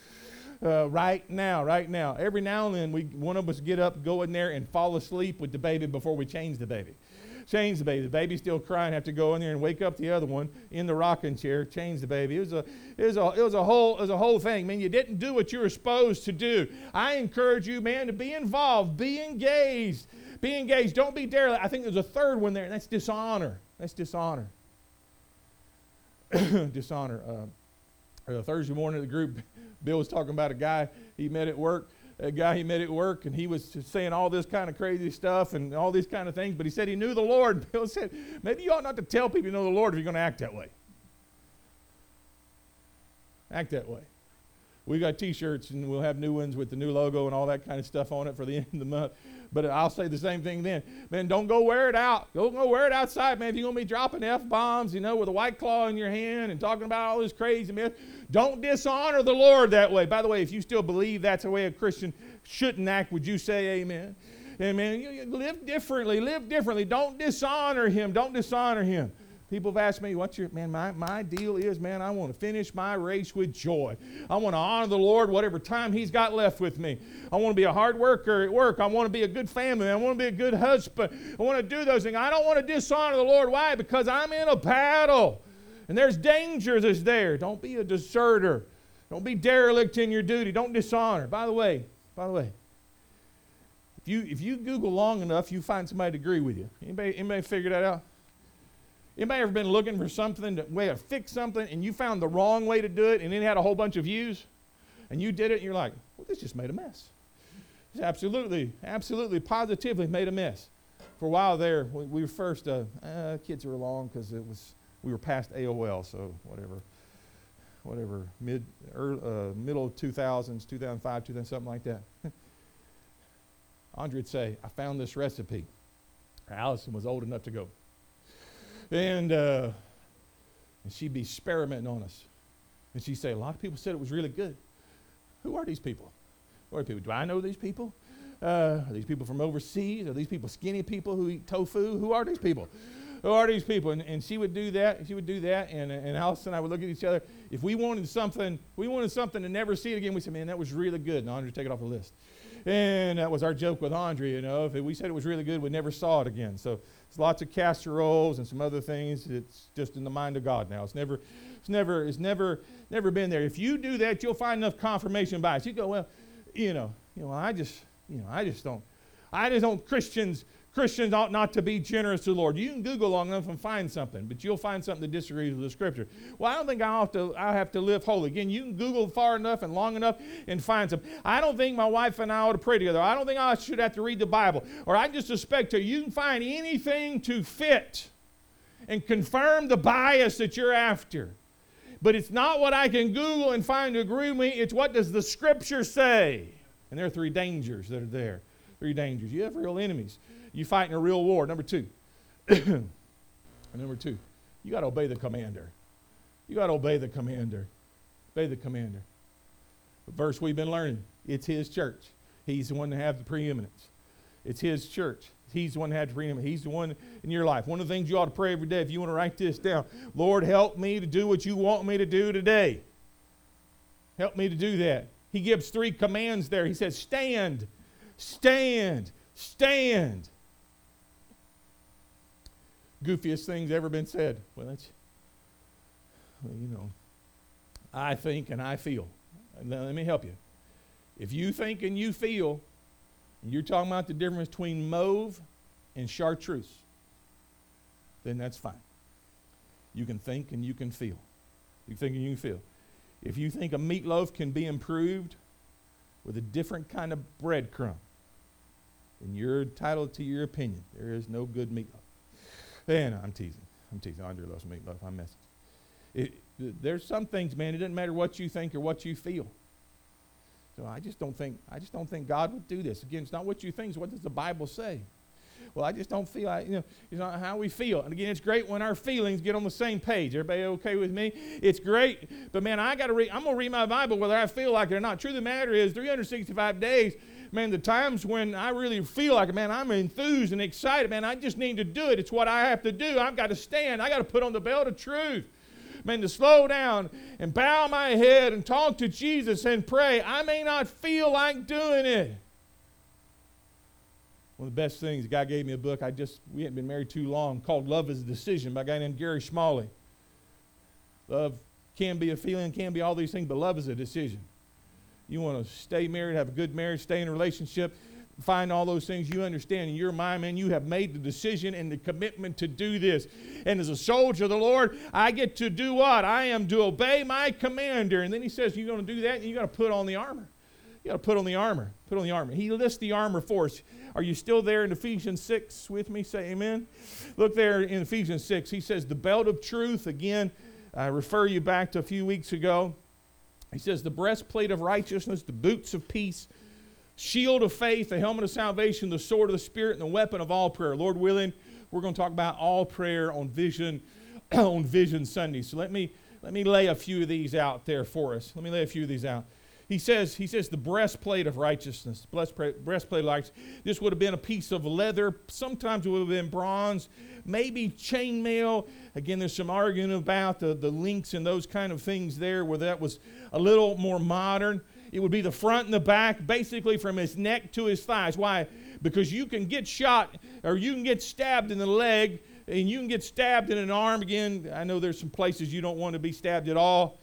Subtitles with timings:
[0.64, 2.14] uh, right now, right now.
[2.16, 4.96] Every now and then, we, one of us get up, go in there, and fall
[4.96, 6.94] asleep with the baby before we change the baby
[7.46, 8.02] change the baby.
[8.02, 10.48] The baby's still crying, have to go in there and wake up the other one
[10.70, 12.36] in the rocking chair, change the baby.
[12.36, 12.64] It was a,
[12.96, 14.66] it was a, it was a whole, it was a whole thing.
[14.66, 16.68] Man, you didn't do what you were supposed to do.
[16.94, 20.06] I encourage you, man, to be involved, be engaged,
[20.40, 20.94] be engaged.
[20.94, 21.64] Don't be derelict.
[21.64, 23.60] I think there's a third one there, and that's dishonor.
[23.78, 24.48] That's dishonor.
[26.32, 27.22] dishonor.
[27.26, 27.46] Uh,
[28.28, 29.40] uh, Thursday morning, of the group,
[29.84, 31.90] Bill was talking about a guy he met at work
[32.22, 35.10] a guy he met at work, and he was saying all this kind of crazy
[35.10, 37.70] stuff and all these kind of things, but he said he knew the Lord.
[37.72, 38.10] Bill said,
[38.42, 40.20] maybe you ought not to tell people you know the Lord if you're going to
[40.20, 40.68] act that way.
[43.50, 44.00] Act that way.
[44.86, 47.64] We got T-shirts, and we'll have new ones with the new logo and all that
[47.66, 49.12] kind of stuff on it for the end of the month.
[49.52, 50.82] But I'll say the same thing then.
[51.10, 52.32] Man, don't go wear it out.
[52.32, 53.50] Don't go wear it outside, man.
[53.50, 55.96] If you're going to be dropping F bombs, you know, with a white claw in
[55.96, 57.94] your hand and talking about all this crazy myth,
[58.30, 60.06] don't dishonor the Lord that way.
[60.06, 63.26] By the way, if you still believe that's the way a Christian shouldn't act, would
[63.26, 64.16] you say amen?
[64.60, 65.00] Amen.
[65.00, 66.20] You, you live differently.
[66.20, 66.84] Live differently.
[66.84, 68.12] Don't dishonor him.
[68.12, 69.12] Don't dishonor him.
[69.52, 72.40] People have asked me, what's your, man, my, my deal is, man, I want to
[72.40, 73.98] finish my race with joy.
[74.30, 76.96] I want to honor the Lord whatever time He's got left with me.
[77.30, 78.80] I want to be a hard worker at work.
[78.80, 79.90] I want to be a good family.
[79.90, 81.36] I want to be a good husband.
[81.38, 82.16] I want to do those things.
[82.16, 83.50] I don't want to dishonor the Lord.
[83.50, 83.74] Why?
[83.74, 85.42] Because I'm in a battle.
[85.86, 87.36] And there's danger that's there.
[87.36, 88.64] Don't be a deserter.
[89.10, 90.50] Don't be derelict in your duty.
[90.50, 91.26] Don't dishonor.
[91.26, 91.84] By the way,
[92.16, 92.52] by the way,
[94.00, 96.70] if you if you Google long enough, you find somebody to agree with you.
[96.82, 98.02] Anybody anybody figure that out?
[99.16, 102.28] Anybody ever been looking for something, to way to fix something, and you found the
[102.28, 104.46] wrong way to do it, and it had a whole bunch of views?
[105.12, 107.10] and you did it, and you're like, well, this just made a mess.
[107.92, 110.70] It's absolutely, absolutely, positively made a mess.
[111.20, 114.44] For a while there, we, we were first, uh, uh, kids were along because it
[114.44, 116.82] was, we were past AOL, so whatever,
[117.82, 118.64] whatever, mid,
[118.96, 122.02] er, uh, middle 2000s, 2005, 2000, something like that.
[123.94, 125.66] Andre would say, I found this recipe.
[126.50, 127.68] Allison was old enough to go.
[128.92, 129.70] And, uh,
[130.84, 132.24] and she'd be experimenting on us.
[132.92, 134.56] And she'd say, A lot of people said it was really good.
[135.42, 136.12] Who are these people?
[136.70, 137.02] Who are people?
[137.02, 137.94] Do I know these people?
[138.42, 140.06] Uh, are these people from overseas?
[140.06, 141.98] Are these people skinny people who eat tofu?
[141.98, 142.68] Who are these people?
[143.22, 143.92] Who are these people?
[143.92, 145.06] And, and she would do that.
[145.06, 145.70] She would do that.
[145.70, 147.22] And, and Allison and I would look at each other.
[147.50, 150.12] If we wanted something, we wanted something to never see it again.
[150.12, 151.18] We said, man, that was really good.
[151.18, 152.14] And Andre take it off the list.
[152.66, 154.66] And that was our joke with Andre, you know.
[154.66, 156.56] If we said it was really good, we never saw it again.
[156.56, 156.80] So
[157.12, 159.26] there's lots of casseroles and some other things.
[159.26, 160.82] It's just in the mind of God now.
[160.82, 161.20] It's never,
[161.58, 163.42] it's never, it's never, never been there.
[163.42, 165.66] If you do that, you'll find enough confirmation bias.
[165.66, 166.08] You go, well,
[166.54, 168.82] you know, you know, I just, you know, I just don't,
[169.30, 172.56] I just don't Christians Christians ought not to be generous to the Lord.
[172.56, 175.62] You can Google long enough and find something, but you'll find something that disagrees with
[175.62, 176.08] the Scripture.
[176.38, 177.34] Well, I don't think I have to.
[177.36, 178.30] I have to live holy.
[178.30, 181.10] Again, you can Google far enough and long enough and find something.
[181.26, 183.02] I don't think my wife and I ought to pray together.
[183.02, 184.64] I don't think I should have to read the Bible.
[184.86, 188.08] Or I just suspect that you can find anything to fit
[188.88, 191.34] and confirm the bias that you're after.
[192.00, 194.48] But it's not what I can Google and find to agree with me.
[194.48, 196.48] It's what does the Scripture say.
[196.90, 198.40] And there are three dangers that are there.
[198.78, 199.32] Three dangers.
[199.32, 200.18] You have real enemies
[200.52, 201.46] you fighting a real war.
[201.46, 201.86] Number two.
[202.48, 204.18] number two,
[204.64, 205.70] you got to obey the commander.
[206.48, 207.68] You got to obey the commander.
[208.34, 209.02] Obey the commander.
[210.06, 212.02] The verse we've been learning, it's his church.
[212.44, 213.88] He's the one to have the preeminence.
[214.44, 215.30] It's his church.
[215.52, 216.48] He's the one to have the preeminence.
[216.48, 217.66] He's the one in your life.
[217.66, 219.36] One of the things you ought to pray every day, if you want to write
[219.36, 222.80] this down, Lord, help me to do what you want me to do today.
[224.18, 225.08] Help me to do that.
[225.30, 226.66] He gives three commands there.
[226.66, 227.66] He says, stand,
[228.16, 230.28] stand, stand
[233.02, 234.40] goofiest things ever been said.
[234.56, 234.90] Well, that's,
[236.42, 236.90] well, you know,
[237.92, 239.08] I think and I feel.
[239.62, 240.36] Now, let me help you.
[241.18, 242.60] If you think and you feel,
[243.42, 245.40] and you're talking about the difference between mauve
[245.94, 246.78] and chartreuse,
[248.24, 248.80] then that's fine.
[249.94, 251.18] You can think and you can feel.
[251.86, 252.60] You think and you can feel.
[253.22, 255.36] If you think a meatloaf can be improved
[256.24, 257.96] with a different kind of breadcrumb,
[259.20, 260.84] then you're entitled to your opinion.
[260.96, 262.01] There is no good meatloaf.
[262.88, 263.62] And I'm teasing.
[263.90, 264.24] I'm teasing.
[264.24, 264.96] Andre loves meatloaf.
[265.06, 265.20] I'm.
[266.14, 267.74] It, there's some things, man.
[267.74, 269.46] It doesn't matter what you think or what you feel.
[270.76, 273.02] So I just don't think I just don't think God would do this.
[273.02, 273.90] Again, it's not what you think.
[273.90, 275.02] It's what does the Bible say?
[275.74, 278.02] Well, I just don't feel like, you know, it's not how we feel.
[278.02, 280.34] And again, it's great when our feelings get on the same page.
[280.34, 281.32] Everybody okay with me?
[281.62, 282.28] It's great.
[282.52, 284.90] But man, I got to read, I'm to read my Bible whether I feel like
[284.90, 285.24] it or not.
[285.24, 287.14] Of the matter is, 365 days,
[287.52, 291.34] man, the times when I really feel like, man, I'm enthused and excited, man, I
[291.34, 292.18] just need to do it.
[292.18, 293.18] It's what I have to do.
[293.18, 294.00] I've got to stand.
[294.02, 295.44] I got to put on the belt of truth.
[296.04, 300.20] Man, to slow down and bow my head and talk to Jesus and pray.
[300.20, 302.34] I may not feel like doing it.
[304.56, 306.02] One of the best things, God gave me a book.
[306.02, 308.84] I just, we hadn't been married too long, called Love is a Decision by a
[308.84, 309.88] guy named Gary Smalley.
[311.28, 311.54] Love
[311.94, 314.40] can be a feeling, can be all these things, but love is a decision.
[315.32, 317.96] You want to stay married, have a good marriage, stay in a relationship,
[318.42, 320.58] find all those things you understand in your mind, man.
[320.58, 323.28] You have made the decision and the commitment to do this.
[323.64, 326.26] And as a soldier of the Lord, I get to do what?
[326.26, 328.24] I am to obey my commander.
[328.24, 330.04] And then he says, You're going to do that, and you got to put on
[330.04, 330.50] the armor.
[331.02, 331.94] You got to put on the armor.
[332.10, 332.52] Put on the armor.
[332.52, 333.80] He lists the armor for us.
[334.14, 336.22] Are you still there in Ephesians 6 with me?
[336.24, 336.86] Say amen.
[337.38, 338.68] Look there in Ephesians 6.
[338.70, 340.06] He says, The belt of truth.
[340.06, 340.52] Again,
[340.92, 342.96] I refer you back to a few weeks ago.
[343.72, 346.46] He says, the breastplate of righteousness, the boots of peace,
[347.16, 350.40] shield of faith, the helmet of salvation, the sword of the Spirit, and the weapon
[350.40, 350.94] of all prayer.
[350.94, 351.52] Lord willing,
[351.90, 354.02] we're going to talk about all prayer on Vision
[354.52, 355.62] on Vision Sunday.
[355.62, 358.52] So let me let me lay a few of these out there for us.
[358.56, 359.44] Let me lay a few of these out.
[359.92, 363.52] He says, he says the breastplate of righteousness, breastplate, righteousness.
[363.84, 365.36] This would have been a piece of leather.
[365.48, 367.10] Sometimes it would have been bronze,
[367.44, 368.88] maybe chainmail.
[369.16, 372.78] Again, there's some arguing about the, the links and those kind of things there where
[372.78, 373.20] that was
[373.52, 374.80] a little more modern.
[375.12, 378.38] It would be the front and the back, basically from his neck to his thighs.
[378.38, 378.68] Why?
[379.02, 382.98] Because you can get shot or you can get stabbed in the leg and you
[382.98, 384.22] can get stabbed in an arm.
[384.22, 387.18] Again, I know there's some places you don't want to be stabbed at all.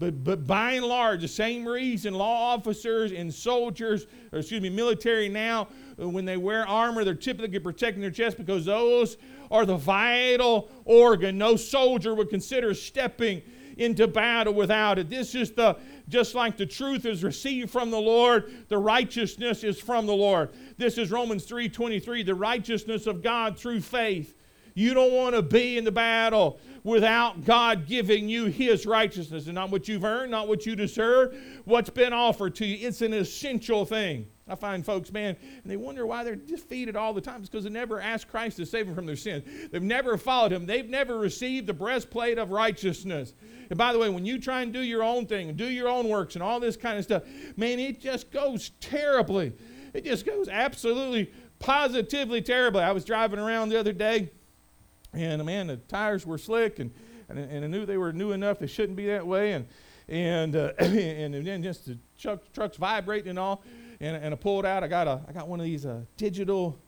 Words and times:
But, 0.00 0.24
but 0.24 0.46
by 0.46 0.72
and 0.72 0.86
large, 0.86 1.20
the 1.20 1.28
same 1.28 1.68
reason 1.68 2.14
law 2.14 2.54
officers 2.54 3.12
and 3.12 3.32
soldiers, 3.32 4.06
or 4.32 4.38
excuse 4.38 4.62
me, 4.62 4.70
military 4.70 5.28
now, 5.28 5.68
uh, 6.00 6.08
when 6.08 6.24
they 6.24 6.38
wear 6.38 6.66
armor, 6.66 7.04
they're 7.04 7.14
typically 7.14 7.58
protecting 7.58 8.00
their 8.00 8.10
chest 8.10 8.38
because 8.38 8.64
those 8.64 9.18
are 9.50 9.66
the 9.66 9.76
vital 9.76 10.70
organ. 10.86 11.36
No 11.36 11.54
soldier 11.54 12.14
would 12.14 12.30
consider 12.30 12.72
stepping 12.72 13.42
into 13.76 14.08
battle 14.08 14.54
without 14.54 14.98
it. 14.98 15.10
This 15.10 15.34
is 15.34 15.52
the 15.52 15.76
just 16.08 16.34
like 16.34 16.56
the 16.56 16.66
truth 16.66 17.04
is 17.04 17.22
received 17.22 17.70
from 17.70 17.90
the 17.90 18.00
Lord, 18.00 18.68
the 18.68 18.78
righteousness 18.78 19.62
is 19.62 19.78
from 19.78 20.06
the 20.06 20.14
Lord. 20.14 20.48
This 20.78 20.96
is 20.96 21.10
Romans 21.10 21.44
3:23, 21.44 22.22
the 22.22 22.34
righteousness 22.34 23.06
of 23.06 23.22
God 23.22 23.58
through 23.58 23.82
faith. 23.82 24.34
You 24.74 24.94
don't 24.94 25.12
want 25.12 25.34
to 25.34 25.42
be 25.42 25.78
in 25.78 25.84
the 25.84 25.92
battle 25.92 26.60
without 26.82 27.44
God 27.44 27.86
giving 27.86 28.28
you 28.28 28.46
His 28.46 28.86
righteousness 28.86 29.46
and 29.46 29.54
not 29.54 29.70
what 29.70 29.88
you've 29.88 30.04
earned, 30.04 30.30
not 30.30 30.48
what 30.48 30.66
you 30.66 30.76
deserve, 30.76 31.36
what's 31.64 31.90
been 31.90 32.12
offered 32.12 32.54
to 32.56 32.66
you. 32.66 32.86
It's 32.86 33.02
an 33.02 33.12
essential 33.12 33.84
thing. 33.84 34.26
I 34.48 34.56
find 34.56 34.84
folks, 34.84 35.12
man, 35.12 35.36
and 35.62 35.70
they 35.70 35.76
wonder 35.76 36.04
why 36.06 36.24
they're 36.24 36.34
defeated 36.34 36.96
all 36.96 37.14
the 37.14 37.20
time. 37.20 37.40
It's 37.40 37.48
because 37.48 37.64
they 37.64 37.70
never 37.70 38.00
asked 38.00 38.28
Christ 38.28 38.56
to 38.56 38.66
save 38.66 38.86
them 38.86 38.96
from 38.96 39.06
their 39.06 39.14
sins. 39.14 39.44
They've 39.70 39.80
never 39.80 40.18
followed 40.18 40.52
Him. 40.52 40.66
They've 40.66 40.88
never 40.88 41.18
received 41.18 41.68
the 41.68 41.72
breastplate 41.72 42.36
of 42.36 42.50
righteousness. 42.50 43.32
And 43.68 43.78
by 43.78 43.92
the 43.92 43.98
way, 44.00 44.08
when 44.08 44.26
you 44.26 44.40
try 44.40 44.62
and 44.62 44.72
do 44.72 44.80
your 44.80 45.04
own 45.04 45.26
thing 45.26 45.50
and 45.50 45.56
do 45.56 45.66
your 45.66 45.88
own 45.88 46.08
works 46.08 46.34
and 46.34 46.42
all 46.42 46.58
this 46.58 46.76
kind 46.76 46.98
of 46.98 47.04
stuff, 47.04 47.22
man, 47.56 47.78
it 47.78 48.00
just 48.00 48.32
goes 48.32 48.70
terribly. 48.80 49.52
It 49.94 50.04
just 50.04 50.26
goes 50.26 50.48
absolutely, 50.48 51.32
positively 51.60 52.42
terribly. 52.42 52.82
I 52.82 52.90
was 52.90 53.04
driving 53.04 53.38
around 53.38 53.68
the 53.68 53.78
other 53.78 53.92
day 53.92 54.32
and 55.12 55.44
man, 55.44 55.66
the 55.68 55.76
tires 55.76 56.24
were 56.24 56.38
slick, 56.38 56.78
and, 56.78 56.92
and, 57.28 57.38
and 57.38 57.64
I 57.64 57.68
knew 57.68 57.86
they 57.86 57.96
were 57.96 58.12
new 58.12 58.32
enough. 58.32 58.58
They 58.58 58.66
shouldn't 58.66 58.96
be 58.96 59.06
that 59.06 59.26
way, 59.26 59.52
and 59.52 59.66
and 60.08 60.56
uh, 60.56 60.72
and 60.78 61.34
then 61.46 61.62
just 61.62 61.86
the 61.86 61.98
truck, 62.18 62.40
trucks 62.52 62.76
vibrating 62.76 63.30
and 63.30 63.38
all. 63.38 63.62
And, 64.00 64.16
and 64.16 64.32
I 64.32 64.36
pulled 64.36 64.64
out. 64.64 64.82
I 64.82 64.88
got 64.88 65.06
a 65.06 65.20
I 65.28 65.32
got 65.32 65.48
one 65.48 65.60
of 65.60 65.66
these 65.66 65.86
uh, 65.86 66.00
digital 66.16 66.78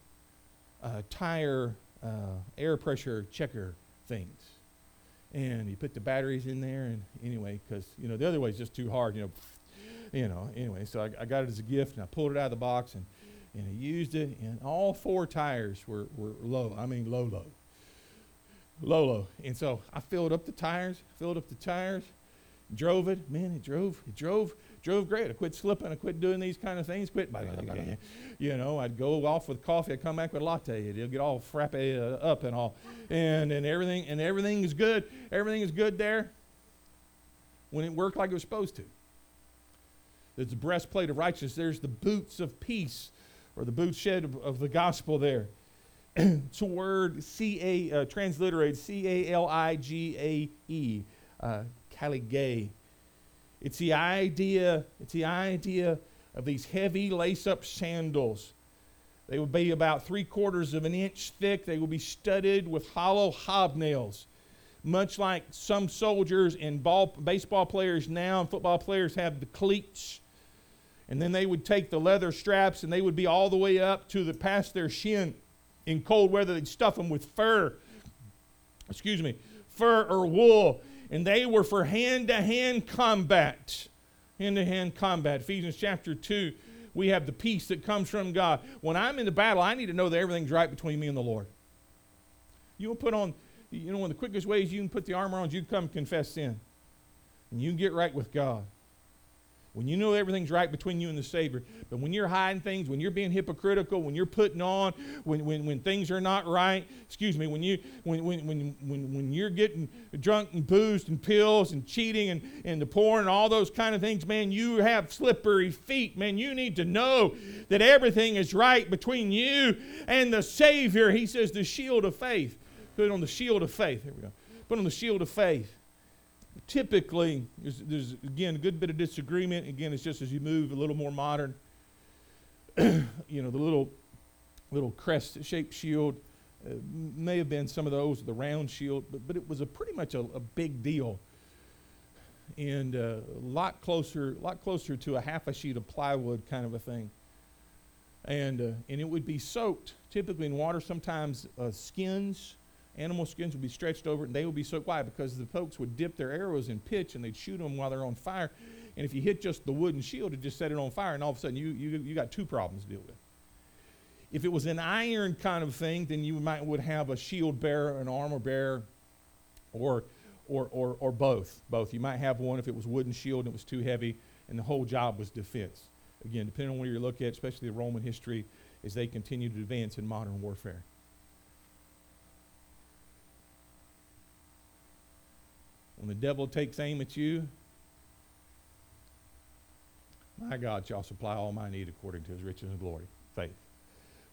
uh, 0.83 1.03
tire 1.11 1.75
uh, 2.03 2.37
air 2.59 2.77
pressure 2.77 3.27
checker 3.31 3.75
things. 4.07 4.41
And 5.33 5.69
you 5.69 5.77
put 5.77 5.95
the 5.95 6.01
batteries 6.01 6.47
in 6.47 6.61
there, 6.61 6.85
and 6.85 7.03
anyway, 7.25 7.61
because 7.67 7.87
you 7.99 8.09
know 8.09 8.17
the 8.17 8.29
other 8.29 8.41
way 8.41 8.51
is 8.51 8.59
just 8.59 8.75
too 8.75 8.91
hard. 8.91 9.17
You 9.17 9.23
know, 9.23 9.31
you 10.13 10.29
know. 10.29 10.51
Anyway, 10.55 10.85
so 10.85 11.01
I, 11.01 11.11
I 11.23 11.25
got 11.25 11.45
it 11.45 11.49
as 11.49 11.59
a 11.59 11.63
gift, 11.63 11.95
and 11.95 12.03
I 12.03 12.07
pulled 12.07 12.33
it 12.33 12.37
out 12.39 12.47
of 12.47 12.51
the 12.51 12.57
box, 12.57 12.95
and 12.95 13.07
and 13.55 13.69
I 13.69 13.73
used 13.73 14.15
it, 14.15 14.39
and 14.41 14.61
all 14.63 14.95
four 14.95 15.27
tires 15.27 15.87
were, 15.87 16.09
were 16.17 16.33
low. 16.41 16.75
I 16.79 16.87
mean, 16.87 17.11
low, 17.11 17.25
low. 17.25 17.47
Lolo. 18.83 19.29
And 19.45 19.57
so 19.57 19.81
I 19.93 20.01
filled 20.01 20.33
up 20.33 20.45
the 20.45 20.53
tires, 20.53 21.03
filled 21.19 21.37
up 21.37 21.49
the 21.49 21.55
tires, 21.55 22.05
drove 22.75 23.09
it. 23.09 23.31
Man, 23.31 23.55
it 23.55 23.63
drove, 23.63 24.03
it 24.07 24.15
drove, 24.15 24.55
drove 24.83 25.09
great. 25.09 25.31
I 25.31 25.35
quit 25.35 25.55
slipping. 25.55 25.89
I 25.89 25.95
quit 25.95 26.21
doing 26.21 26.41
these 26.41 26.57
kind 26.57 26.79
of 26.79 26.87
things. 26.87 27.11
Quit, 27.11 27.33
you 28.39 28.57
know, 28.57 28.79
I'd 28.79 28.99
go 28.99 29.25
off 29.27 29.49
with 29.49 29.63
coffee. 29.63 29.93
I'd 29.93 30.03
come 30.03 30.17
back 30.17 30.33
with 30.33 30.43
a 30.43 30.45
latte. 30.45 30.89
It'll 30.89 31.09
get 31.09 31.21
all 31.21 31.41
frappe 31.41 31.75
uh, 31.75 32.19
up 32.21 32.45
and 32.45 32.55
all, 32.55 32.75
and 33.09 33.53
and 33.53 33.65
everything 33.65 34.07
and 34.07 34.21
everything 34.21 34.65
is 34.65 34.75
good. 34.75 35.05
Everything 35.31 35.63
is 35.63 35.71
good 35.71 35.99
there. 35.99 36.33
When 37.71 37.85
it 37.85 37.93
worked 37.93 38.17
like 38.17 38.31
it 38.31 38.35
was 38.35 38.43
supposed 38.43 38.77
to. 38.77 38.85
There's 40.37 40.49
the 40.49 40.57
breastplate 40.57 41.11
of 41.11 41.19
righteousness. 41.19 41.55
There's 41.55 41.81
the 41.81 41.89
boots 41.89 42.41
of 42.41 42.59
peace, 42.59 43.11
or 43.55 43.65
the 43.65 43.73
boots 43.73 43.99
shed 43.99 44.25
of, 44.25 44.37
of 44.37 44.59
the 44.59 44.69
gospel 44.69 45.19
there. 45.19 45.49
it's 46.17 46.61
a 46.61 46.67
word 46.67 47.25
C 47.25 47.59
A 47.91 48.03
uh, 48.03 48.05
transliterated 48.05 48.77
C 48.77 49.09
A 49.09 49.33
L 49.33 49.49
I 49.49 49.77
G 49.77 50.17
A 50.19 50.51
E, 50.69 51.05
uh. 51.41 51.63
It's 53.63 53.79
the 53.79 53.93
idea. 53.95 54.85
It's 55.01 55.13
the 55.13 55.25
idea 55.25 55.99
of 56.35 56.45
these 56.45 56.67
heavy 56.67 57.11
lace-up 57.11 57.65
sandals. 57.65 58.53
They 59.29 59.39
would 59.39 59.53
be 59.53 59.71
about 59.71 60.05
three 60.05 60.25
quarters 60.25 60.75
of 60.75 60.85
an 60.85 60.95
inch 60.95 61.33
thick. 61.41 61.65
They 61.65 61.79
would 61.79 61.89
be 61.89 61.99
studded 61.99 62.69
with 62.69 62.91
hollow 62.91 63.31
hobnails, 63.31 64.27
much 64.83 65.19
like 65.19 65.45
some 65.51 65.89
soldiers 65.89 66.57
and 66.57 66.83
ball, 66.83 67.07
baseball 67.07 67.65
players 67.65 68.09
now 68.09 68.41
and 68.41 68.51
football 68.51 68.79
players 68.79 69.15
have 69.15 69.41
the 69.41 69.47
cleats. 69.47 70.21
And 71.09 71.23
then 71.23 71.33
they 71.33 71.47
would 71.47 71.65
take 71.65 71.89
the 71.89 72.01
leather 72.01 72.33
straps 72.33 72.83
and 72.83 72.93
they 72.93 73.01
would 73.01 73.17
be 73.17 73.27
all 73.27 73.49
the 73.49 73.57
way 73.57 73.79
up 73.79 74.09
to 74.09 74.25
the 74.25 74.35
past 74.35 74.75
their 74.75 74.89
shin 74.91 75.35
in 75.87 76.03
cold 76.03 76.31
weather, 76.31 76.55
they'd 76.55 76.69
stuff 76.69 76.95
them 76.95 77.09
with 77.09 77.27
fur, 77.37 77.75
excuse 78.89 79.23
me, 79.23 79.37
fur 79.71 80.05
or 80.05 80.27
wool. 80.27 80.81
And 81.11 81.27
they 81.27 81.45
were 81.45 81.65
for 81.65 81.85
hand 81.85 82.29
to 82.29 82.37
hand 82.37 82.87
combat. 82.87 83.89
Hand 84.39 84.57
to 84.57 84.65
hand 84.65 84.95
combat. 84.95 85.43
Ephesians 85.43 85.77
chapter 85.77 86.15
2, 86.15 86.53
we 86.95 87.09
have 87.09 87.27
the 87.27 87.33
peace 87.33 87.69
that 87.69 87.85
comes 87.85 88.09
from 88.09 88.33
God. 88.33 88.61
When 88.81 88.97
I'm 88.97 89.19
in 89.19 89.27
the 89.27 89.33
battle, 89.33 89.63
I 89.63 89.75
need 89.75 89.87
to 89.87 89.93
know 89.93 90.09
that 90.09 90.19
everything's 90.19 90.51
right 90.51 90.71
between 90.71 90.99
me 90.99 91.09
and 91.09 91.17
the 91.17 91.23
Lord. 91.23 91.47
You 92.79 92.89
will 92.89 92.97
put 92.97 93.15
on, 93.15 93.35
you 93.71 93.93
know, 93.93 93.99
one 93.99 94.11
of 94.11 94.17
the 94.17 94.19
quickest 94.19 94.47
ways 94.47 94.73
you 94.73 94.81
can 94.81 94.89
put 94.89 95.05
the 95.05 95.15
armor 95.15 95.39
on 95.39 95.49
is 95.49 95.55
you 95.55 95.63
come 95.63 95.89
confess 95.89 96.31
sin. 96.31 96.59
And 97.51 97.61
you 97.61 97.71
can 97.71 97.77
get 97.77 97.93
right 97.93 98.15
with 98.15 98.33
God 98.33 98.65
when 99.75 99.89
you 99.89 99.97
know 99.97 100.13
everything's 100.13 100.51
right 100.51 100.71
between 100.71 101.01
you 101.01 101.09
and 101.09 101.17
the 101.17 101.23
Savior. 101.23 101.63
But 101.89 101.99
when 102.01 102.13
you're 102.13 102.29
hiding 102.29 102.61
things, 102.61 102.91
when 102.91 103.01
you're 103.01 103.11
being 103.11 103.31
hypocritical, 103.31 104.03
when 104.03 104.15
you're 104.15 104.27
putting 104.27 104.61
on, 104.61 104.93
when, 105.25 105.45
when, 105.45 105.65
when 105.65 105.81
things 105.81 106.11
are 106.11 106.21
not 106.21 106.47
right, 106.47 106.87
excuse 107.07 107.39
me, 107.39 107.47
when, 107.47 107.63
you, 107.63 107.79
when, 108.05 108.23
when, 108.23 108.47
when, 108.47 108.77
when, 108.81 109.15
when 109.15 109.33
you're 109.33 109.51
getting 109.51 109.89
drunk 110.21 110.51
and 110.53 110.67
boozed 110.67 111.09
and 111.09 111.23
pills 111.23 111.73
and 111.73 111.87
cheating 111.87 112.31
and, 112.31 112.43
and 112.67 112.83
the 112.83 112.87
porn 112.87 113.21
and 113.21 113.29
all 113.31 113.49
those 113.49 113.71
kind 113.71 113.95
of 113.95 114.01
things, 114.01 114.27
man, 114.27 114.53
you 114.53 114.77
have 114.77 115.11
slippery 115.11 115.71
feet. 115.71 116.19
Man, 116.19 116.37
you 116.37 116.55
need 116.55 116.77
to 116.77 116.85
know 116.85 117.35
that 117.71 117.81
everything 117.81 118.37
is 118.37 118.53
right 118.53 118.91
between 118.91 119.33
you 119.33 119.77
and 120.07 120.33
the 120.33 120.43
Savior. 120.43 121.11
He 121.11 121.25
says 121.25 121.51
the 121.51 121.65
shield 121.65 122.05
of 122.05 122.15
faith. 122.15 122.59
Put 122.95 123.11
on 123.11 123.23
the 123.23 123.27
shield 123.27 123.63
of 123.63 123.73
faith. 123.73 124.03
Here 124.03 124.13
we 124.13 124.21
go. 124.21 124.33
Put 124.69 124.77
on 124.77 124.85
the 124.85 124.91
shield 124.91 125.23
of 125.23 125.31
faith 125.31 125.75
typically, 126.67 127.47
there's, 127.59 127.79
there's, 127.79 128.13
again 128.25 128.55
a 128.55 128.59
good 128.59 128.81
bit 128.81 128.91
of 128.91 128.97
disagreement. 128.97 129.69
Again, 129.69 129.93
it's 129.93 130.03
just 130.03 130.23
as 130.23 130.33
you 130.33 130.41
move 130.41 130.73
a 130.73 130.75
little 130.75 130.97
more 130.97 131.13
modern. 131.13 131.55
you 132.79 133.43
know, 133.43 133.51
the 133.51 133.59
little 133.59 133.91
little 134.71 134.93
crest-shaped 134.93 135.75
shield 135.75 136.17
uh, 136.67 136.75
may 136.93 137.37
have 137.37 137.49
been 137.49 137.69
some 137.69 137.85
of 137.85 137.93
those, 137.93 138.25
the 138.25 138.33
round 138.33 138.71
shield, 138.71 139.05
but, 139.11 139.27
but 139.27 139.37
it 139.37 139.47
was 139.47 139.61
a 139.61 139.67
pretty 139.67 139.93
much 139.93 140.15
a, 140.15 140.21
a 140.21 140.41
big 140.41 140.83
deal, 140.83 141.21
and 142.57 142.97
uh, 142.97 143.17
a 143.37 143.41
lot 143.43 143.83
closer, 143.83 144.35
lot 144.41 144.63
closer 144.63 144.97
to 144.97 145.17
a 145.17 145.21
half 145.21 145.47
a 145.47 145.53
sheet 145.53 145.77
of 145.77 145.87
plywood 145.87 146.43
kind 146.49 146.65
of 146.65 146.73
a 146.73 146.79
thing. 146.79 147.11
And 148.25 148.61
uh, 148.61 148.71
and 148.89 149.01
it 149.01 149.09
would 149.09 149.27
be 149.27 149.39
soaked 149.39 149.95
typically 150.11 150.47
in 150.47 150.55
water, 150.55 150.81
sometimes 150.81 151.47
uh, 151.59 151.71
skins 151.71 152.55
animal 152.97 153.25
skins 153.27 153.55
would 153.55 153.63
be 153.63 153.69
stretched 153.69 154.07
over 154.07 154.25
it 154.25 154.27
and 154.29 154.37
they 154.37 154.45
would 154.45 154.55
be 154.55 154.63
soaked. 154.63 154.87
Why? 154.87 155.03
Because 155.03 155.37
the 155.37 155.47
folks 155.47 155.79
would 155.79 155.97
dip 155.97 156.17
their 156.17 156.33
arrows 156.33 156.69
in 156.69 156.79
pitch 156.79 157.15
and 157.15 157.25
they'd 157.25 157.37
shoot 157.37 157.59
them 157.59 157.77
while 157.77 157.91
they're 157.91 158.05
on 158.05 158.15
fire. 158.15 158.51
And 158.97 159.07
if 159.07 159.15
you 159.15 159.23
hit 159.23 159.41
just 159.41 159.65
the 159.65 159.73
wooden 159.73 160.01
shield, 160.01 160.35
it 160.35 160.41
just 160.41 160.59
set 160.59 160.71
it 160.71 160.79
on 160.79 160.91
fire, 160.91 161.15
and 161.15 161.25
all 161.25 161.31
of 161.31 161.37
a 161.37 161.41
sudden 161.41 161.57
you, 161.57 161.69
you, 161.69 161.99
you 161.99 162.15
got 162.15 162.31
two 162.31 162.45
problems 162.45 162.85
to 162.85 162.91
deal 162.91 163.01
with. 163.07 163.17
If 164.31 164.45
it 164.45 164.49
was 164.49 164.67
an 164.67 164.79
iron 164.79 165.35
kind 165.35 165.63
of 165.63 165.75
thing, 165.75 166.07
then 166.07 166.25
you 166.25 166.35
might 166.35 166.65
would 166.65 166.81
have 166.81 167.11
a 167.11 167.17
shield 167.17 167.61
bearer, 167.61 168.01
an 168.01 168.09
armor 168.09 168.39
bearer, 168.39 168.83
or, 169.73 170.05
or, 170.47 170.69
or, 170.71 170.97
or 171.01 171.13
both. 171.13 171.63
Both. 171.71 171.95
You 171.95 172.01
might 172.01 172.19
have 172.19 172.41
one 172.41 172.59
if 172.59 172.69
it 172.69 172.75
was 172.75 172.87
wooden 172.87 173.13
shield 173.13 173.47
and 173.47 173.49
it 173.49 173.53
was 173.53 173.65
too 173.65 173.81
heavy, 173.81 174.19
and 174.49 174.59
the 174.59 174.63
whole 174.63 174.85
job 174.85 175.19
was 175.19 175.31
defense. 175.31 175.85
Again, 176.25 176.47
depending 176.47 176.75
on 176.75 176.79
where 176.79 176.89
you 176.89 176.99
look 176.99 177.21
at, 177.21 177.33
especially 177.33 177.69
the 177.69 177.75
Roman 177.75 178.03
history, 178.03 178.47
as 178.85 178.95
they 178.95 179.07
continue 179.07 179.49
to 179.49 179.57
advance 179.57 179.99
in 179.99 180.07
modern 180.07 180.41
warfare. 180.41 180.85
When 186.03 186.09
the 186.09 186.17
devil 186.17 186.49
takes 186.49 186.81
aim 186.81 187.01
at 187.01 187.17
you, 187.17 187.47
my 190.37 190.57
God 190.57 190.85
shall 190.85 191.05
supply 191.05 191.37
all 191.37 191.53
my 191.53 191.71
need 191.71 191.89
according 191.89 192.25
to 192.25 192.33
his 192.33 192.43
riches 192.43 192.71
and 192.71 192.81
glory. 192.81 193.05
Faith. 193.37 193.55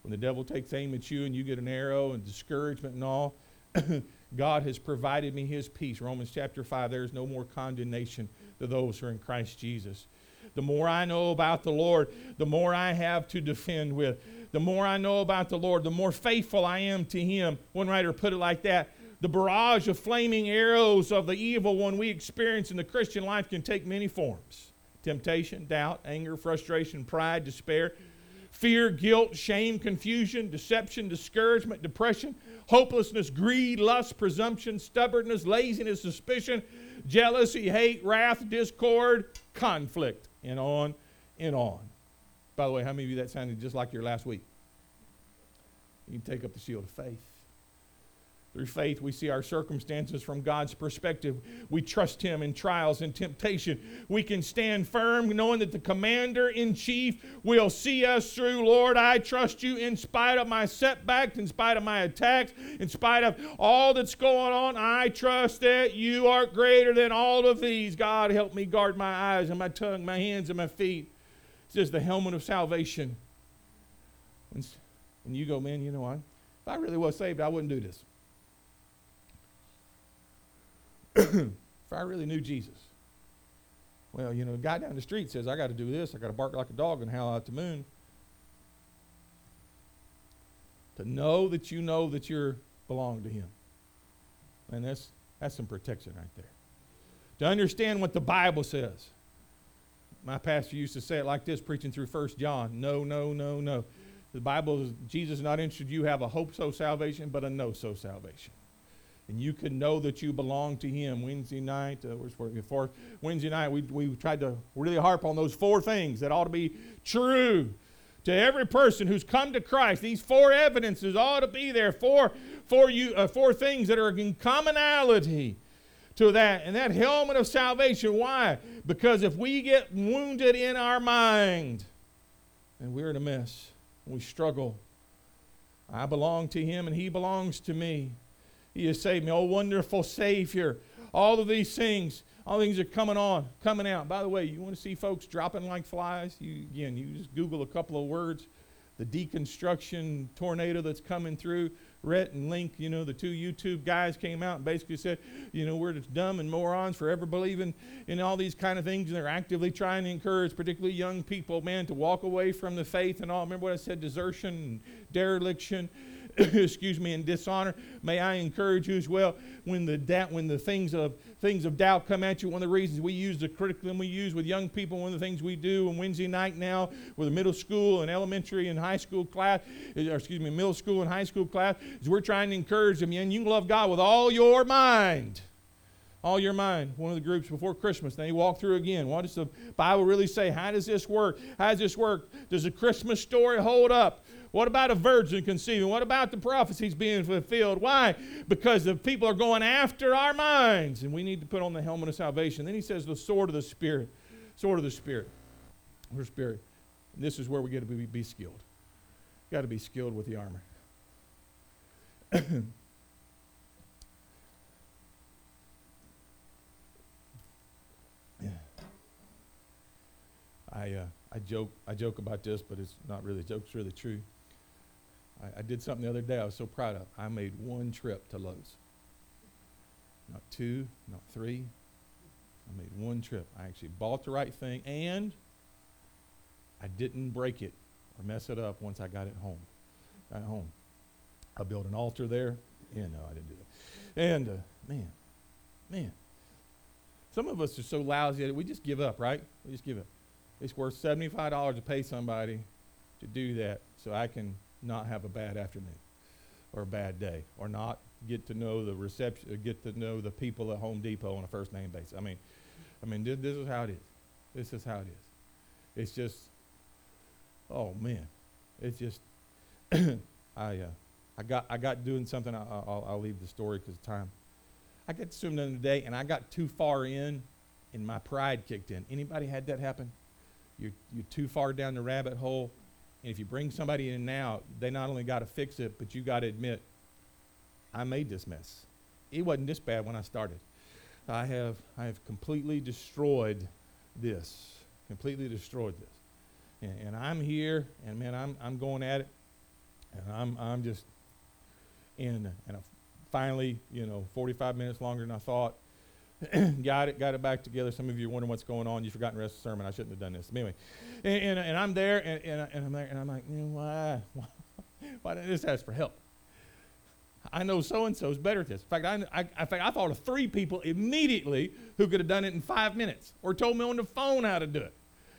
When 0.02 0.10
the 0.10 0.16
devil 0.16 0.42
takes 0.42 0.72
aim 0.72 0.92
at 0.94 1.12
you 1.12 1.26
and 1.26 1.34
you 1.34 1.44
get 1.44 1.60
an 1.60 1.68
arrow 1.68 2.10
and 2.10 2.24
discouragement 2.24 2.96
and 2.96 3.04
all, 3.04 3.36
God 4.36 4.64
has 4.64 4.80
provided 4.80 5.32
me 5.32 5.46
his 5.46 5.68
peace. 5.68 6.00
Romans 6.00 6.32
chapter 6.34 6.64
5 6.64 6.90
there 6.90 7.04
is 7.04 7.12
no 7.12 7.24
more 7.24 7.44
condemnation 7.44 8.28
to 8.58 8.66
those 8.66 8.98
who 8.98 9.06
are 9.06 9.10
in 9.10 9.18
Christ 9.18 9.56
Jesus. 9.56 10.08
The 10.56 10.62
more 10.62 10.88
I 10.88 11.04
know 11.04 11.30
about 11.30 11.62
the 11.62 11.70
Lord, 11.70 12.12
the 12.36 12.46
more 12.46 12.74
I 12.74 12.92
have 12.94 13.28
to 13.28 13.40
defend 13.40 13.92
with. 13.92 14.18
The 14.50 14.58
more 14.58 14.84
I 14.84 14.96
know 14.96 15.20
about 15.20 15.48
the 15.48 15.58
Lord, 15.58 15.84
the 15.84 15.92
more 15.92 16.10
faithful 16.10 16.64
I 16.64 16.80
am 16.80 17.04
to 17.06 17.24
him. 17.24 17.60
One 17.74 17.86
writer 17.86 18.12
put 18.12 18.32
it 18.32 18.38
like 18.38 18.62
that 18.62 18.88
the 19.20 19.28
barrage 19.28 19.88
of 19.88 19.98
flaming 19.98 20.48
arrows 20.48 21.12
of 21.12 21.26
the 21.26 21.34
evil 21.34 21.76
one 21.76 21.98
we 21.98 22.08
experience 22.08 22.70
in 22.70 22.76
the 22.76 22.84
Christian 22.84 23.24
life 23.24 23.48
can 23.48 23.62
take 23.62 23.86
many 23.86 24.08
forms 24.08 24.72
temptation, 25.02 25.66
doubt, 25.66 26.00
anger, 26.04 26.36
frustration, 26.36 27.04
pride, 27.04 27.42
despair, 27.42 27.94
fear, 28.50 28.90
guilt, 28.90 29.34
shame, 29.34 29.78
confusion, 29.78 30.50
deception, 30.50 31.08
discouragement, 31.08 31.80
depression, 31.80 32.34
hopelessness, 32.66 33.30
greed, 33.30 33.80
lust, 33.80 34.18
presumption, 34.18 34.78
stubbornness, 34.78 35.46
laziness, 35.46 36.02
suspicion, 36.02 36.62
jealousy, 37.06 37.70
hate, 37.70 38.04
wrath, 38.04 38.46
discord, 38.50 39.38
conflict, 39.54 40.28
and 40.44 40.60
on 40.60 40.94
and 41.38 41.54
on. 41.54 41.80
By 42.56 42.66
the 42.66 42.72
way, 42.72 42.82
how 42.82 42.92
many 42.92 43.04
of 43.04 43.10
you 43.10 43.16
that 43.16 43.30
sounded 43.30 43.58
just 43.58 43.74
like 43.74 43.94
your 43.94 44.02
last 44.02 44.26
week? 44.26 44.42
You 46.06 46.18
can 46.18 46.30
take 46.30 46.44
up 46.44 46.52
the 46.52 46.60
shield 46.60 46.84
of 46.84 46.90
faith. 46.90 47.29
Through 48.52 48.66
faith, 48.66 49.00
we 49.00 49.12
see 49.12 49.30
our 49.30 49.44
circumstances 49.44 50.24
from 50.24 50.42
God's 50.42 50.74
perspective. 50.74 51.40
We 51.68 51.82
trust 51.82 52.20
Him 52.20 52.42
in 52.42 52.52
trials 52.52 53.00
and 53.00 53.14
temptation. 53.14 53.80
We 54.08 54.24
can 54.24 54.42
stand 54.42 54.88
firm 54.88 55.28
knowing 55.28 55.60
that 55.60 55.70
the 55.70 55.78
commander 55.78 56.48
in 56.48 56.74
chief 56.74 57.24
will 57.44 57.70
see 57.70 58.04
us 58.04 58.32
through. 58.34 58.66
Lord, 58.66 58.96
I 58.96 59.18
trust 59.18 59.62
you 59.62 59.76
in 59.76 59.96
spite 59.96 60.36
of 60.36 60.48
my 60.48 60.66
setbacks, 60.66 61.38
in 61.38 61.46
spite 61.46 61.76
of 61.76 61.84
my 61.84 62.00
attacks, 62.00 62.52
in 62.80 62.88
spite 62.88 63.22
of 63.22 63.36
all 63.56 63.94
that's 63.94 64.16
going 64.16 64.52
on. 64.52 64.76
I 64.76 65.10
trust 65.10 65.60
that 65.60 65.94
you 65.94 66.26
are 66.26 66.44
greater 66.44 66.92
than 66.92 67.12
all 67.12 67.46
of 67.46 67.60
these. 67.60 67.94
God, 67.94 68.32
help 68.32 68.52
me 68.52 68.64
guard 68.64 68.96
my 68.96 69.14
eyes 69.14 69.50
and 69.50 69.60
my 69.60 69.68
tongue, 69.68 70.04
my 70.04 70.18
hands 70.18 70.50
and 70.50 70.56
my 70.56 70.66
feet. 70.66 71.12
It 71.68 71.74
says 71.74 71.92
the 71.92 72.00
helmet 72.00 72.34
of 72.34 72.42
salvation. 72.42 73.14
And 74.52 74.66
you 75.36 75.46
go, 75.46 75.60
man, 75.60 75.82
you 75.82 75.92
know 75.92 76.00
what? 76.00 76.18
If 76.62 76.66
I 76.66 76.74
really 76.74 76.96
was 76.96 77.16
saved, 77.16 77.40
I 77.40 77.46
wouldn't 77.46 77.70
do 77.70 77.78
this. 77.78 78.02
if 81.90 81.92
I 81.92 82.00
really 82.00 82.26
knew 82.26 82.40
Jesus. 82.40 82.88
Well, 84.12 84.32
you 84.32 84.44
know, 84.44 84.54
a 84.54 84.58
guy 84.58 84.78
down 84.78 84.94
the 84.94 85.02
street 85.02 85.30
says, 85.30 85.46
I 85.46 85.56
got 85.56 85.68
to 85.68 85.74
do 85.74 85.90
this. 85.90 86.14
I 86.14 86.18
got 86.18 86.28
to 86.28 86.32
bark 86.32 86.54
like 86.54 86.70
a 86.70 86.74
dog 86.74 87.02
and 87.02 87.10
howl 87.10 87.36
at 87.36 87.46
the 87.46 87.52
moon. 87.52 87.84
To 90.96 91.08
know 91.08 91.48
that 91.48 91.70
you 91.70 91.80
know 91.80 92.08
that 92.10 92.28
you 92.28 92.56
belong 92.88 93.22
to 93.22 93.28
Him. 93.28 93.46
And 94.72 94.84
that's, 94.84 95.08
that's 95.38 95.54
some 95.54 95.66
protection 95.66 96.12
right 96.16 96.34
there. 96.36 96.50
To 97.38 97.46
understand 97.46 98.00
what 98.00 98.12
the 98.12 98.20
Bible 98.20 98.64
says. 98.64 99.08
My 100.24 100.38
pastor 100.38 100.76
used 100.76 100.92
to 100.94 101.00
say 101.00 101.18
it 101.18 101.24
like 101.24 101.44
this, 101.44 101.60
preaching 101.60 101.92
through 101.92 102.06
First 102.06 102.38
John. 102.38 102.80
No, 102.80 103.04
know, 103.04 103.32
no, 103.32 103.60
no. 103.60 103.84
The 104.32 104.40
Bible 104.40 104.90
Jesus 105.08 105.40
not 105.40 105.58
interested 105.58 105.90
you 105.90 106.04
have 106.04 106.22
a 106.22 106.28
hope 106.28 106.54
so 106.54 106.70
salvation, 106.70 107.30
but 107.30 107.42
a 107.42 107.50
no 107.50 107.72
so 107.72 107.94
salvation 107.94 108.52
and 109.30 109.40
you 109.40 109.52
can 109.52 109.78
know 109.78 110.00
that 110.00 110.22
you 110.22 110.32
belong 110.32 110.76
to 110.78 110.88
Him. 110.88 111.22
Wednesday 111.22 111.60
night, 111.60 112.04
uh, 112.04 112.16
before 112.16 112.90
Wednesday 113.22 113.48
night, 113.48 113.70
we, 113.70 113.80
we 113.82 114.16
tried 114.16 114.40
to 114.40 114.56
really 114.74 114.96
harp 114.96 115.24
on 115.24 115.36
those 115.36 115.54
four 115.54 115.80
things 115.80 116.18
that 116.18 116.32
ought 116.32 116.44
to 116.44 116.50
be 116.50 116.76
true 117.04 117.72
to 118.24 118.32
every 118.32 118.66
person 118.66 119.06
who's 119.06 119.22
come 119.22 119.52
to 119.52 119.60
Christ. 119.60 120.02
These 120.02 120.20
four 120.20 120.52
evidences 120.52 121.14
ought 121.14 121.40
to 121.40 121.46
be 121.46 121.70
there. 121.70 121.92
Four, 121.92 122.32
four, 122.66 122.90
you, 122.90 123.14
uh, 123.14 123.28
four 123.28 123.54
things 123.54 123.86
that 123.86 124.00
are 124.00 124.10
in 124.10 124.34
commonality 124.34 125.56
to 126.16 126.32
that. 126.32 126.62
And 126.64 126.74
that 126.74 126.90
helmet 126.90 127.36
of 127.36 127.46
salvation. 127.46 128.14
Why? 128.14 128.58
Because 128.84 129.22
if 129.22 129.36
we 129.36 129.62
get 129.62 129.94
wounded 129.94 130.56
in 130.56 130.74
our 130.74 130.98
mind, 130.98 131.84
and 132.80 132.92
we're 132.92 133.10
in 133.10 133.16
a 133.16 133.20
mess, 133.20 133.68
we 134.06 134.18
struggle. 134.18 134.76
I 135.88 136.06
belong 136.06 136.48
to 136.48 136.64
Him, 136.64 136.88
and 136.88 136.96
He 136.96 137.08
belongs 137.08 137.60
to 137.60 137.74
me. 137.74 138.10
He 138.74 138.86
has 138.86 139.00
saved 139.00 139.24
me. 139.24 139.32
Oh, 139.32 139.42
wonderful 139.42 140.02
Savior. 140.02 140.78
All 141.12 141.40
of 141.40 141.48
these 141.48 141.74
things, 141.74 142.22
all 142.46 142.58
things 142.58 142.78
are 142.78 142.84
coming 142.84 143.16
on, 143.16 143.48
coming 143.62 143.86
out. 143.86 144.08
By 144.08 144.22
the 144.22 144.28
way, 144.28 144.44
you 144.44 144.60
want 144.60 144.74
to 144.74 144.80
see 144.80 144.94
folks 144.94 145.26
dropping 145.26 145.66
like 145.66 145.84
flies? 145.84 146.36
You 146.38 146.62
again, 146.62 146.96
you 146.96 147.06
just 147.16 147.34
Google 147.34 147.62
a 147.62 147.66
couple 147.66 148.00
of 148.00 148.08
words. 148.08 148.46
The 148.98 149.06
deconstruction 149.06 150.28
tornado 150.36 150.82
that's 150.82 151.00
coming 151.00 151.36
through. 151.36 151.70
Rhett 152.02 152.32
and 152.32 152.48
Link, 152.48 152.74
you 152.76 152.88
know, 152.90 153.02
the 153.02 153.12
two 153.12 153.32
YouTube 153.32 153.84
guys 153.84 154.16
came 154.16 154.42
out 154.42 154.56
and 154.56 154.64
basically 154.64 154.96
said, 154.96 155.18
you 155.52 155.66
know, 155.66 155.76
we're 155.76 155.92
just 155.92 156.12
dumb 156.14 156.38
and 156.38 156.50
morons 156.50 156.96
for 156.96 157.08
ever 157.10 157.26
believing 157.26 157.74
in 158.08 158.20
all 158.20 158.36
these 158.36 158.54
kind 158.54 158.78
of 158.78 158.84
things. 158.84 159.08
And 159.08 159.16
they're 159.16 159.26
actively 159.26 159.70
trying 159.70 160.04
to 160.04 160.10
encourage, 160.10 160.54
particularly 160.54 160.94
young 160.94 161.22
people, 161.22 161.60
man, 161.62 161.86
to 161.86 161.94
walk 161.94 162.22
away 162.22 162.52
from 162.52 162.76
the 162.76 162.84
faith 162.84 163.20
and 163.20 163.30
all. 163.30 163.44
Remember 163.44 163.64
what 163.64 163.72
I 163.72 163.76
said, 163.76 164.00
desertion 164.00 164.54
and 164.54 164.80
dereliction 165.12 165.88
excuse 166.36 167.00
me, 167.00 167.14
in 167.14 167.24
dishonor. 167.24 167.74
May 168.02 168.18
I 168.18 168.34
encourage 168.34 168.88
you 168.88 168.96
as 168.96 169.08
well 169.08 169.34
when 169.64 169.86
the 169.86 169.98
doubt, 169.98 170.32
when 170.32 170.46
the 170.46 170.58
things 170.58 170.94
of 170.94 171.14
things 171.40 171.64
of 171.64 171.76
doubt 171.76 172.06
come 172.06 172.22
at 172.22 172.42
you. 172.42 172.48
One 172.48 172.62
of 172.62 172.68
the 172.68 172.72
reasons 172.72 173.00
we 173.00 173.12
use 173.12 173.38
the 173.38 173.48
curriculum 173.48 173.98
we 173.98 174.06
use 174.06 174.34
with 174.34 174.46
young 174.46 174.68
people, 174.68 174.98
one 174.98 175.12
of 175.12 175.18
the 175.18 175.24
things 175.24 175.42
we 175.42 175.56
do 175.56 175.88
on 175.88 175.96
Wednesday 175.96 176.26
night 176.26 176.56
now 176.56 176.90
with 177.16 177.28
the 177.28 177.34
middle 177.34 177.52
school 177.52 178.02
and 178.02 178.10
elementary 178.10 178.68
and 178.68 178.78
high 178.78 178.98
school 178.98 179.24
class, 179.24 179.60
or 179.96 180.16
excuse 180.16 180.40
me, 180.40 180.50
middle 180.50 180.74
school 180.74 181.00
and 181.02 181.10
high 181.10 181.24
school 181.24 181.46
class, 181.46 181.76
is 182.00 182.08
we're 182.08 182.20
trying 182.20 182.50
to 182.50 182.56
encourage 182.56 183.00
them. 183.00 183.12
And 183.12 183.32
you 183.32 183.44
love 183.44 183.68
God 183.68 183.90
with 183.90 184.00
all 184.00 184.30
your 184.30 184.64
mind 184.64 185.40
all 186.22 186.38
your 186.38 186.52
mind. 186.52 186.92
One 186.96 187.10
of 187.10 187.16
the 187.16 187.22
groups 187.22 187.48
before 187.48 187.74
Christmas, 187.74 188.14
then 188.14 188.26
you 188.26 188.34
walk 188.34 188.60
through 188.60 188.76
again. 188.76 189.08
What 189.08 189.22
does 189.22 189.34
the 189.34 189.46
Bible 189.76 190.04
really 190.04 190.26
say? 190.26 190.50
How 190.50 190.70
does 190.70 190.86
this 190.86 191.08
work? 191.08 191.38
How 191.58 191.70
does 191.70 191.78
this 191.78 191.96
work? 191.96 192.30
Does 192.50 192.64
the 192.64 192.70
Christmas 192.70 193.20
story 193.20 193.58
hold 193.58 193.90
up? 193.90 194.24
What 194.52 194.66
about 194.66 194.90
a 194.90 194.96
virgin 194.96 195.44
conceiving? 195.44 195.88
What 195.88 196.02
about 196.02 196.32
the 196.32 196.36
prophecies 196.36 196.94
being 196.94 197.22
fulfilled? 197.22 197.80
Why? 197.80 198.16
Because 198.48 198.84
the 198.84 198.96
people 198.96 199.28
are 199.28 199.34
going 199.34 199.62
after 199.62 200.14
our 200.14 200.34
minds, 200.34 201.04
and 201.04 201.12
we 201.12 201.22
need 201.22 201.40
to 201.40 201.46
put 201.46 201.62
on 201.62 201.72
the 201.72 201.80
helmet 201.80 202.08
of 202.08 202.16
salvation. 202.16 202.64
Then 202.64 202.74
he 202.74 202.80
says, 202.80 203.06
the 203.06 203.14
sword 203.14 203.48
of 203.48 203.54
the 203.54 203.62
Spirit. 203.62 204.08
Sword 204.56 204.78
of 204.78 204.84
the 204.84 204.90
Spirit. 204.90 205.28
Or 206.16 206.24
Spirit. 206.24 206.60
And 207.14 207.24
this 207.24 207.38
is 207.38 207.48
where 207.48 207.62
we 207.62 207.70
get 207.70 207.80
to 207.80 207.86
be, 207.86 208.06
be 208.06 208.24
skilled. 208.24 208.62
Got 209.52 209.62
to 209.62 209.68
be 209.68 209.78
skilled 209.78 210.16
with 210.16 210.26
the 210.26 210.36
armor. 210.36 210.62
I, 220.72 220.92
uh, 220.92 221.04
I 221.32 221.38
joke 221.40 221.70
I 221.86 221.94
joke 221.94 222.18
about 222.18 222.42
this, 222.42 222.62
but 222.62 222.78
it's 222.78 222.94
not 223.08 223.24
really 223.24 223.40
a 223.40 223.42
joke. 223.42 223.64
It's 223.66 223.74
really 223.74 223.92
true. 223.92 224.20
I, 225.42 225.60
I 225.60 225.62
did 225.62 225.82
something 225.82 226.02
the 226.02 226.10
other 226.10 226.22
day 226.22 226.38
I 226.38 226.44
was 226.44 226.54
so 226.54 226.66
proud 226.66 226.96
of. 226.96 227.06
I 227.18 227.28
made 227.28 227.58
one 227.58 227.92
trip 227.92 228.28
to 228.30 228.38
Lowe's. 228.38 228.76
Not 230.30 230.42
two, 230.50 230.86
not 231.10 231.20
three. 231.32 231.66
I 232.68 232.80
made 232.80 232.90
one 232.96 233.20
trip. 233.20 233.46
I 233.58 233.64
actually 233.64 233.88
bought 233.88 234.24
the 234.24 234.30
right 234.30 234.54
thing 234.54 234.82
and 234.84 235.32
I 236.82 236.88
didn't 236.88 237.30
break 237.30 237.62
it 237.62 237.74
or 238.18 238.24
mess 238.24 238.48
it 238.48 238.58
up 238.58 238.80
once 238.80 239.00
I 239.00 239.08
got 239.08 239.26
it 239.26 239.36
home. 239.42 239.58
Got 240.32 240.42
home. 240.42 240.70
I 241.56 241.64
built 241.64 241.86
an 241.86 241.94
altar 241.94 242.26
there. 242.26 242.56
Yeah, 242.94 243.06
no, 243.06 243.18
I 243.28 243.34
didn't 243.34 243.48
do 243.48 243.54
that. 243.56 244.22
And 244.22 244.48
uh, 244.48 244.52
man, 244.88 245.10
man, 245.90 246.12
some 247.32 247.48
of 247.48 247.60
us 247.60 247.78
are 247.78 247.82
so 247.82 248.00
lousy 248.00 248.46
that 248.46 248.54
we 248.54 248.64
just 248.64 248.82
give 248.82 249.00
up, 249.00 249.20
right? 249.20 249.42
We 249.64 249.72
just 249.72 249.84
give 249.84 249.98
up. 249.98 250.06
It's 250.60 250.76
worth 250.76 251.00
$75 251.00 251.76
to 251.76 251.82
pay 251.82 252.02
somebody 252.02 252.60
to 253.20 253.26
do 253.26 253.54
that 253.54 253.80
so 253.96 254.12
I 254.12 254.26
can 254.26 254.54
not 254.82 255.06
have 255.06 255.24
a 255.24 255.28
bad 255.28 255.56
afternoon 255.56 255.94
or 256.72 256.82
a 256.82 256.86
bad 256.86 257.18
day 257.18 257.44
or 257.58 257.68
not 257.68 257.98
get 258.28 258.46
to 258.46 258.54
know 258.54 258.84
the 258.84 258.94
reception, 258.94 259.50
uh, 259.52 259.56
get 259.62 259.82
to 259.82 259.98
know 259.98 260.20
the 260.20 260.30
people 260.30 260.72
at 260.72 260.78
Home 260.78 261.00
Depot 261.00 261.34
on 261.36 261.44
a 261.44 261.48
first 261.48 261.72
name 261.72 261.90
basis. 261.90 262.14
I 262.16 262.20
mean, 262.20 262.36
I 263.02 263.06
mean, 263.06 263.24
this, 263.24 263.38
this 263.40 263.56
is 263.56 263.66
how 263.66 263.84
it 263.84 263.90
is. 263.90 264.02
This 264.54 264.72
is 264.72 264.84
how 264.84 264.96
it 264.96 265.06
is. 265.06 266.02
It's 266.02 266.12
just, 266.12 266.36
oh 267.70 267.94
man, 268.00 268.26
it's 268.80 268.98
just, 268.98 269.20
I, 269.92 269.98
uh, 270.56 270.86
I 271.38 271.42
got, 271.42 271.66
I 271.70 271.78
got 271.78 272.04
doing 272.04 272.26
something. 272.26 272.54
I, 272.54 272.58
will 272.58 273.06
I'll 273.08 273.20
leave 273.20 273.40
the 273.40 273.46
story 273.46 273.78
because 273.78 273.94
of 273.94 274.02
time. 274.02 274.30
I 275.08 275.12
got 275.12 275.30
to 275.30 275.36
swim 275.36 275.56
the 275.56 275.64
other 275.64 275.72
day, 275.76 276.04
and 276.04 276.14
I 276.14 276.22
got 276.22 276.50
too 276.50 276.68
far 276.68 277.06
in, 277.06 277.42
and 277.94 278.06
my 278.06 278.18
pride 278.18 278.66
kicked 278.66 278.90
in. 278.90 279.04
Anybody 279.10 279.46
had 279.46 279.66
that 279.66 279.80
happen? 279.80 280.12
You're, 280.78 280.92
you're 281.12 281.24
too 281.24 281.48
far 281.48 281.72
down 281.72 281.94
the 281.94 282.02
rabbit 282.02 282.36
hole, 282.36 282.70
and 283.22 283.30
if 283.30 283.38
you 283.38 283.44
bring 283.44 283.70
somebody 283.70 284.10
in 284.10 284.24
now, 284.24 284.60
they 284.78 284.90
not 284.90 285.10
only 285.10 285.24
got 285.24 285.40
to 285.40 285.46
fix 285.46 285.78
it, 285.78 285.98
but 285.98 286.14
you 286.14 286.22
got 286.22 286.40
to 286.40 286.46
admit, 286.46 286.80
I 287.92 288.04
made 288.04 288.30
this 288.30 288.46
mess. 288.46 288.86
It 289.30 289.42
wasn't 289.42 289.66
this 289.66 289.78
bad 289.78 290.06
when 290.06 290.16
I 290.16 290.22
started. 290.22 290.58
I 291.28 291.44
have, 291.46 291.76
I 291.98 292.06
have 292.06 292.24
completely 292.24 292.80
destroyed 292.80 293.68
this, 294.16 294.78
completely 295.06 295.48
destroyed 295.48 295.94
this. 296.00 296.08
And, 296.82 297.08
and 297.08 297.16
I'm 297.16 297.40
here, 297.40 297.86
and 298.06 298.18
man, 298.18 298.34
I'm, 298.34 298.56
I'm 298.62 298.78
going 298.78 299.02
at 299.02 299.20
it, 299.20 299.28
and 300.12 300.22
I'm, 300.32 300.56
I'm 300.58 300.82
just 300.82 301.04
in, 302.18 302.50
and 302.66 302.76
I 302.76 302.80
finally, 303.30 303.78
you 303.92 304.06
know, 304.06 304.26
45 304.34 304.76
minutes 304.76 305.00
longer 305.00 305.24
than 305.24 305.34
I 305.34 305.38
thought. 305.38 305.74
got 306.82 307.08
it, 307.08 307.18
got 307.18 307.34
it 307.34 307.42
back 307.42 307.62
together. 307.62 307.90
Some 307.90 308.08
of 308.08 308.18
you 308.18 308.28
are 308.28 308.30
wondering 308.30 308.48
what's 308.48 308.62
going 308.62 308.86
on. 308.86 309.04
You've 309.04 309.12
forgotten 309.12 309.36
the 309.36 309.42
rest 309.42 309.56
of 309.56 309.62
the 309.62 309.68
sermon. 309.68 309.86
I 309.86 309.90
shouldn't 309.90 310.10
have 310.10 310.20
done 310.20 310.32
this. 310.32 310.50
Anyway, 310.50 310.74
and, 311.22 311.42
and, 311.42 311.58
and 311.58 311.76
I'm 311.76 311.92
there, 311.92 312.18
and, 312.18 312.42
and, 312.44 312.68
and, 312.72 312.86
I'm 312.86 312.92
there, 312.92 313.06
and 313.06 313.18
I'm 313.18 313.28
like, 313.28 313.44
why, 313.46 314.22
why, 314.32 314.46
why 315.22 315.34
didn't 315.34 315.50
this 315.50 315.64
ask 315.64 315.84
for 315.84 315.92
help? 315.92 316.18
I 317.52 317.62
know 317.62 317.80
so 317.80 318.06
and 318.06 318.16
so 318.16 318.30
is 318.30 318.38
better 318.38 318.60
at 318.60 318.68
this. 318.68 318.82
In 318.82 318.88
fact, 318.88 319.04
I, 319.04 319.24
I, 319.32 319.40
in 319.40 319.66
fact, 319.66 319.82
I 319.82 319.90
thought 319.90 320.10
of 320.10 320.18
three 320.18 320.46
people 320.46 320.80
immediately 320.80 321.72
who 321.96 322.06
could 322.06 322.20
have 322.20 322.28
done 322.28 322.44
it 322.44 322.54
in 322.54 322.60
five 322.60 322.96
minutes, 322.96 323.34
or 323.42 323.54
told 323.54 323.76
me 323.76 323.84
on 323.84 323.96
the 323.96 324.04
phone 324.04 324.44
how 324.44 324.58
to 324.58 324.66
do 324.66 324.80
it. 324.80 324.94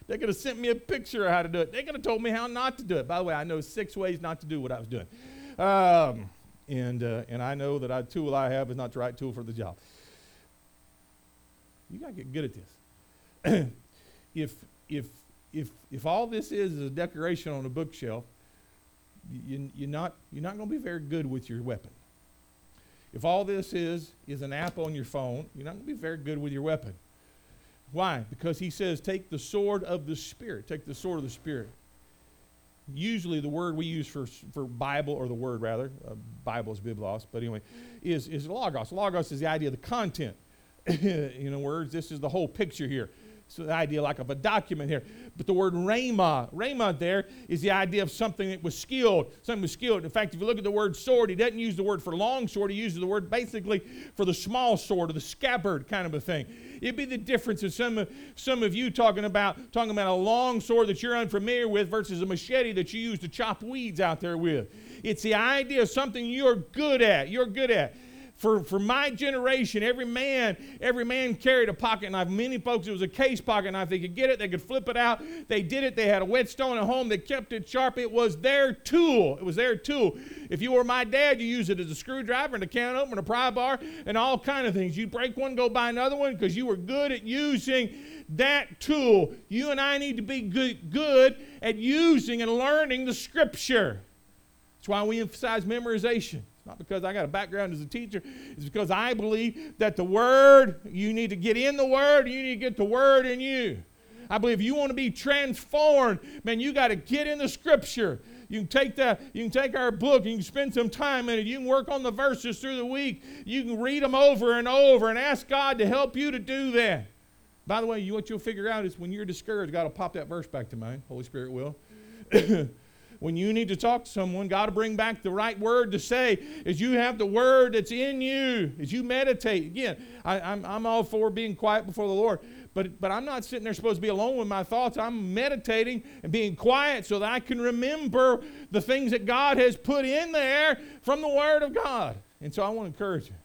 They 0.08 0.18
could 0.18 0.30
have 0.30 0.38
sent 0.38 0.60
me 0.60 0.70
a 0.70 0.76
picture 0.76 1.26
of 1.26 1.32
how 1.32 1.44
to 1.44 1.48
do 1.48 1.60
it. 1.60 1.72
They 1.72 1.84
could 1.84 1.96
have 1.96 2.04
told 2.04 2.22
me 2.22 2.32
how 2.32 2.48
not 2.48 2.78
to 2.80 2.84
do 2.84 2.98
it. 2.98 3.08
By 3.08 3.20
the 3.20 3.24
way, 3.24 3.34
I 3.34 3.44
know 3.44 3.62
six 3.62 3.96
ways 3.96 4.20
not 4.20 4.42
to 4.42 4.46
do 4.46 4.60
what 4.60 4.72
I 4.72 4.80
was 4.80 4.88
doing, 4.88 5.08
um, 5.58 6.30
and 6.68 7.04
uh, 7.04 7.24
and 7.30 7.42
I 7.42 7.56
know 7.56 7.80
that 7.80 7.92
a 7.92 8.04
tool 8.04 8.36
I 8.36 8.50
have 8.50 8.70
is 8.70 8.78
not 8.78 8.92
the 8.92 9.00
right 9.00 9.16
tool 9.16 9.32
for 9.32 9.44
the 9.44 9.54
job. 9.54 9.78
You 11.92 12.00
got 12.00 12.08
to 12.08 12.14
get 12.14 12.32
good 12.32 12.46
at 12.46 12.54
this. 12.54 13.68
if, 14.36 14.54
if, 14.88 15.06
if, 15.54 15.70
if 15.92 16.06
all 16.06 16.28
this 16.28 16.52
is 16.52 16.74
is 16.74 16.82
a 16.82 16.90
decoration 16.90 17.54
on 17.54 17.66
a 17.66 17.70
bookshelf, 17.70 18.24
you, 19.30 19.70
you're 19.76 19.90
not, 19.90 20.16
you're 20.32 20.44
not 20.44 20.58
going 20.58 20.70
to 20.70 20.76
be 20.76 20.82
very 20.82 21.00
good 21.00 21.26
with 21.26 21.50
your 21.50 21.62
weapon. 21.62 21.92
If 23.14 23.26
all 23.26 23.44
this 23.44 23.74
is 23.74 24.12
is 24.28 24.42
an 24.42 24.54
app 24.54 24.78
on 24.78 24.96
your 24.96 25.06
phone, 25.06 25.46
you're 25.56 25.66
not 25.66 25.72
going 25.72 25.86
to 25.86 25.94
be 25.94 26.00
very 26.00 26.18
good 26.18 26.38
with 26.38 26.54
your 26.54 26.62
weapon. 26.62 26.94
Why? 27.92 28.26
Because 28.30 28.58
he 28.58 28.70
says, 28.70 29.02
take 29.02 29.30
the 29.30 29.40
sword 29.40 29.84
of 29.84 30.06
the 30.06 30.16
Spirit. 30.16 30.68
Take 30.68 30.86
the 30.86 30.96
sword 30.96 31.18
of 31.18 31.24
the 31.24 31.30
Spirit. 31.30 31.70
Usually, 32.94 33.40
the 33.42 33.50
word 33.50 33.76
we 33.76 33.86
use 33.86 34.08
for, 34.08 34.26
for 34.54 34.64
Bible, 34.64 35.14
or 35.14 35.28
the 35.28 35.34
word 35.34 35.62
rather, 35.62 35.92
uh, 36.08 36.14
Bible 36.44 36.74
is 36.74 36.80
biblos, 36.80 37.26
but 37.32 37.40
anyway, 37.40 37.62
is, 38.02 38.28
is 38.28 38.48
logos. 38.48 38.92
Logos 38.92 39.32
is 39.32 39.40
the 39.40 39.48
idea 39.48 39.68
of 39.68 39.74
the 39.74 39.88
content. 39.88 40.36
in 41.02 41.62
words, 41.62 41.94
this 41.94 42.12
is 42.12 42.20
the 42.20 42.30
whole 42.30 42.48
picture 42.48 42.88
here. 42.88 43.10
So 43.52 43.64
the 43.64 43.74
idea 43.74 44.02
like 44.02 44.20
of 44.20 44.30
a 44.30 44.36
document 44.36 44.90
here. 44.90 45.04
But 45.36 45.46
the 45.46 45.54
word 45.54 45.74
rhema, 45.74 46.54
rhema 46.54 46.98
there 46.98 47.28
is 47.50 47.60
the 47.60 47.72
idea 47.72 48.02
of 48.02 48.10
something 48.10 48.50
that 48.50 48.64
was 48.64 48.80
skilled. 48.80 49.34
Something 49.42 49.64
was 49.64 49.74
skilled. 49.74 50.06
In 50.06 50.10
fact, 50.10 50.34
if 50.34 50.40
you 50.40 50.48
look 50.48 50.58
at 50.58 50.64
the 50.64 50.72
word 50.72 50.96
sword, 50.96 51.30
he 51.30 51.36
doesn't 51.36 51.60
use 51.60 51.76
the 51.76 51.84
word 51.84 52.02
for 52.02 52.16
long 52.16 52.48
sword. 52.48 52.72
He 52.72 52.78
uses 52.78 53.02
the 53.02 53.06
word 53.06 53.30
basically 53.30 53.80
for 54.16 54.24
the 54.24 54.34
small 54.34 54.78
sword 54.78 55.10
or 55.10 55.14
the 55.14 55.20
scabbard 55.20 55.86
kind 55.90 56.06
of 56.06 56.14
a 56.14 56.22
thing. 56.22 56.46
It'd 56.82 56.96
be 56.96 57.04
the 57.04 57.18
difference 57.18 57.62
of 57.64 57.74
some 57.74 57.98
of, 57.98 58.10
some 58.36 58.64
of 58.64 58.74
you 58.74 58.90
talking 58.90 59.26
about 59.26 59.74
talking 59.74 59.92
about 59.92 60.08
a 60.08 60.16
long 60.16 60.62
sword 60.62 60.88
that 60.88 61.04
you're 61.04 61.18
unfamiliar 61.18 61.68
with 61.68 61.90
versus 61.90 62.22
a 62.22 62.26
machete 62.26 62.72
that 62.72 62.94
you 62.94 63.02
use 63.02 63.20
to 63.20 63.28
chop 63.28 63.62
weeds 63.64 64.00
out 64.00 64.22
there 64.22 64.38
with. 64.38 64.74
It's 65.04 65.24
the 65.24 65.34
idea 65.34 65.82
of 65.82 65.90
something 65.90 66.26
you're 66.26 66.56
good 66.56 67.02
at. 67.02 67.28
You're 67.28 67.48
good 67.48 67.70
at 67.70 67.96
for, 68.42 68.64
for 68.64 68.80
my 68.80 69.12
generation, 69.12 69.84
every 69.84 70.04
man, 70.04 70.58
every 70.82 71.06
man 71.06 71.36
carried 71.36 71.70
a 71.70 71.76
pocket 71.76 72.12
knife. 72.12 72.28
Many 72.28 72.58
folks, 72.58 72.88
it 72.88 72.92
was 72.92 73.04
a 73.04 73.08
case 73.08 73.40
pocket 73.40 73.72
knife. 73.72 73.88
They 73.88 74.00
could 74.00 74.16
get 74.16 74.32
it, 74.32 74.40
they 74.40 74.50
could 74.50 74.64
flip 74.64 74.90
it 74.90 74.98
out. 74.98 75.22
They 75.48 75.62
did 75.62 75.84
it. 75.84 75.96
They 75.96 76.08
had 76.08 76.24
a 76.24 76.26
whetstone 76.26 76.80
at 76.80 76.86
home. 76.86 77.08
They 77.08 77.20
kept 77.20 77.54
it 77.54 77.70
sharp. 77.70 78.00
It 78.00 78.12
was 78.12 78.38
their 78.38 78.74
tool. 78.74 79.38
It 79.38 79.44
was 79.44 79.56
their 79.56 79.76
tool. 79.76 80.18
If 80.50 80.60
you 80.60 80.72
were 80.72 80.84
my 80.84 81.04
dad, 81.04 81.40
you 81.40 81.46
use 81.46 81.70
it 81.70 81.80
as 81.80 81.92
a 81.92 81.94
screwdriver 81.94 82.56
and 82.56 82.64
a 82.64 82.68
can 82.68 82.96
opener, 82.96 83.20
a 83.20 83.24
pry 83.24 83.52
bar, 83.52 83.80
and 84.08 84.18
all 84.18 84.40
kind 84.40 84.66
of 84.66 84.74
things. 84.74 84.98
You 84.98 85.06
break 85.06 85.38
one, 85.38 85.54
go 85.54 85.70
buy 85.70 85.92
another 85.92 86.16
one 86.16 86.34
because 86.34 86.58
you 86.58 86.66
were 86.66 86.78
good 86.78 87.12
at 87.12 87.22
using 87.22 87.94
that 88.30 88.80
tool. 88.80 89.36
You 89.50 89.70
and 89.70 89.80
I 89.80 90.00
need 90.00 90.18
to 90.18 90.24
be 90.24 90.42
good, 90.42 90.90
good 90.90 91.36
at 91.62 91.76
using 91.76 92.42
and 92.42 92.52
learning 92.52 93.06
the 93.06 93.14
scripture. 93.14 94.02
That's 94.80 94.90
why 94.90 95.04
we 95.04 95.22
emphasize 95.22 95.64
memorization. 95.64 96.42
Not 96.72 96.78
because 96.78 97.04
I 97.04 97.12
got 97.12 97.26
a 97.26 97.28
background 97.28 97.74
as 97.74 97.82
a 97.82 97.86
teacher. 97.86 98.22
It's 98.52 98.64
because 98.64 98.92
I 98.92 99.14
believe 99.14 99.74
that 99.78 99.98
the 99.98 100.06
Word, 100.06 100.80
you 100.86 101.12
need 101.12 101.30
to 101.32 101.36
get 101.36 101.58
in 101.58 101.76
the 101.76 101.86
Word, 101.86 102.30
you 102.30 102.42
need 102.42 102.54
to 102.54 102.56
get 102.56 102.78
the 102.78 102.86
Word 102.86 103.26
in 103.26 103.42
you. 103.42 103.84
I 104.30 104.38
believe 104.38 104.62
you 104.62 104.74
want 104.76 104.90
to 104.90 104.94
be 104.94 105.10
transformed, 105.10 106.20
man, 106.46 106.62
you 106.62 106.72
got 106.72 106.88
to 106.88 106.96
get 106.96 107.28
in 107.28 107.40
the 107.40 107.50
Scripture. 107.50 108.22
You 108.48 108.60
can 108.60 108.68
take 108.68 108.96
that, 108.96 109.20
you 109.34 109.44
can 109.44 109.52
take 109.52 109.76
our 109.76 109.92
book, 109.92 110.24
you 110.24 110.36
can 110.36 110.44
spend 110.44 110.74
some 110.74 110.90
time 110.90 111.28
in 111.28 111.40
it, 111.40 111.46
you 111.46 111.58
can 111.58 111.68
work 111.68 111.92
on 111.92 112.04
the 112.04 112.12
verses 112.12 112.60
through 112.60 112.78
the 112.78 112.86
week, 112.86 113.22
you 113.44 113.66
can 113.66 113.78
read 113.78 114.02
them 114.02 114.16
over 114.16 114.58
and 114.58 114.66
over 114.66 115.10
and 115.10 115.20
ask 115.20 115.50
God 115.50 115.78
to 115.80 115.86
help 115.86 116.16
you 116.16 116.32
to 116.32 116.40
do 116.40 116.72
that. 116.72 117.08
By 117.68 117.82
the 117.82 117.88
way, 117.88 118.00
you, 118.00 118.14
what 118.14 118.30
you'll 118.30 118.40
figure 118.40 118.70
out 118.70 118.86
is 118.86 118.98
when 118.98 119.12
you're 119.12 119.26
discouraged, 119.26 119.74
God 119.74 119.84
will 119.84 119.90
pop 119.90 120.14
that 120.14 120.30
verse 120.30 120.48
back 120.48 120.70
to 120.70 120.78
mind. 120.78 121.02
Holy 121.10 121.26
Spirit 121.26 121.52
will. 121.52 121.76
when 123.22 123.38
you 123.38 123.54
need 123.54 123.68
to 123.68 123.76
talk 123.76 124.06
to 124.06 124.12
someone, 124.12 124.48
God 124.48 124.66
to 124.66 124.72
bring 124.72 124.96
back 124.96 125.22
the 125.22 125.30
right 125.30 125.58
word 125.60 125.92
to 125.92 126.00
say 126.00 126.40
is 126.66 126.82
you 126.82 126.94
have 126.94 127.20
the 127.20 127.26
word 127.26 127.74
that's 127.74 127.92
in 127.92 128.20
you 128.20 128.74
as 128.82 128.92
you 128.92 129.04
meditate. 129.04 129.68
Again, 129.68 130.04
I, 130.26 130.40
am 130.40 130.44
I'm, 130.44 130.66
I'm 130.66 130.86
all 130.88 131.04
for 131.04 131.30
being 131.30 131.56
quiet 131.56 131.86
before 131.86 132.08
the 132.08 132.16
Lord, 132.16 132.40
but, 132.74 133.00
but 133.00 133.12
I'm 133.12 133.24
not 133.24 133.46
sitting 133.46 133.64
there 133.64 133.76
supposed 133.76 133.98
to 133.98 134.02
be 134.02 134.08
alone 134.08 134.38
with 134.38 134.48
my 134.48 134.64
thoughts. 134.64 134.98
I'm 134.98 135.36
meditating 135.36 136.02
and 136.24 136.32
being 136.32 136.56
quiet 136.56 137.06
so 137.06 137.20
that 137.20 137.32
I 137.32 137.40
can 137.40 137.62
remember 137.62 138.42
the 138.72 138.82
things 138.82 139.12
that 139.12 139.28
God 139.28 139.60
has 139.60 139.78
put 139.78 140.04
in 140.04 140.32
there 140.32 140.80
from 141.04 141.22
the 141.22 141.30
Word 141.30 141.62
of 141.62 141.76
God. 141.76 142.18
And 142.42 142.52
so 142.52 142.64
I 142.64 142.70
want 142.70 142.88
to 142.88 142.88
encourage 142.88 143.28
you. 143.28 143.36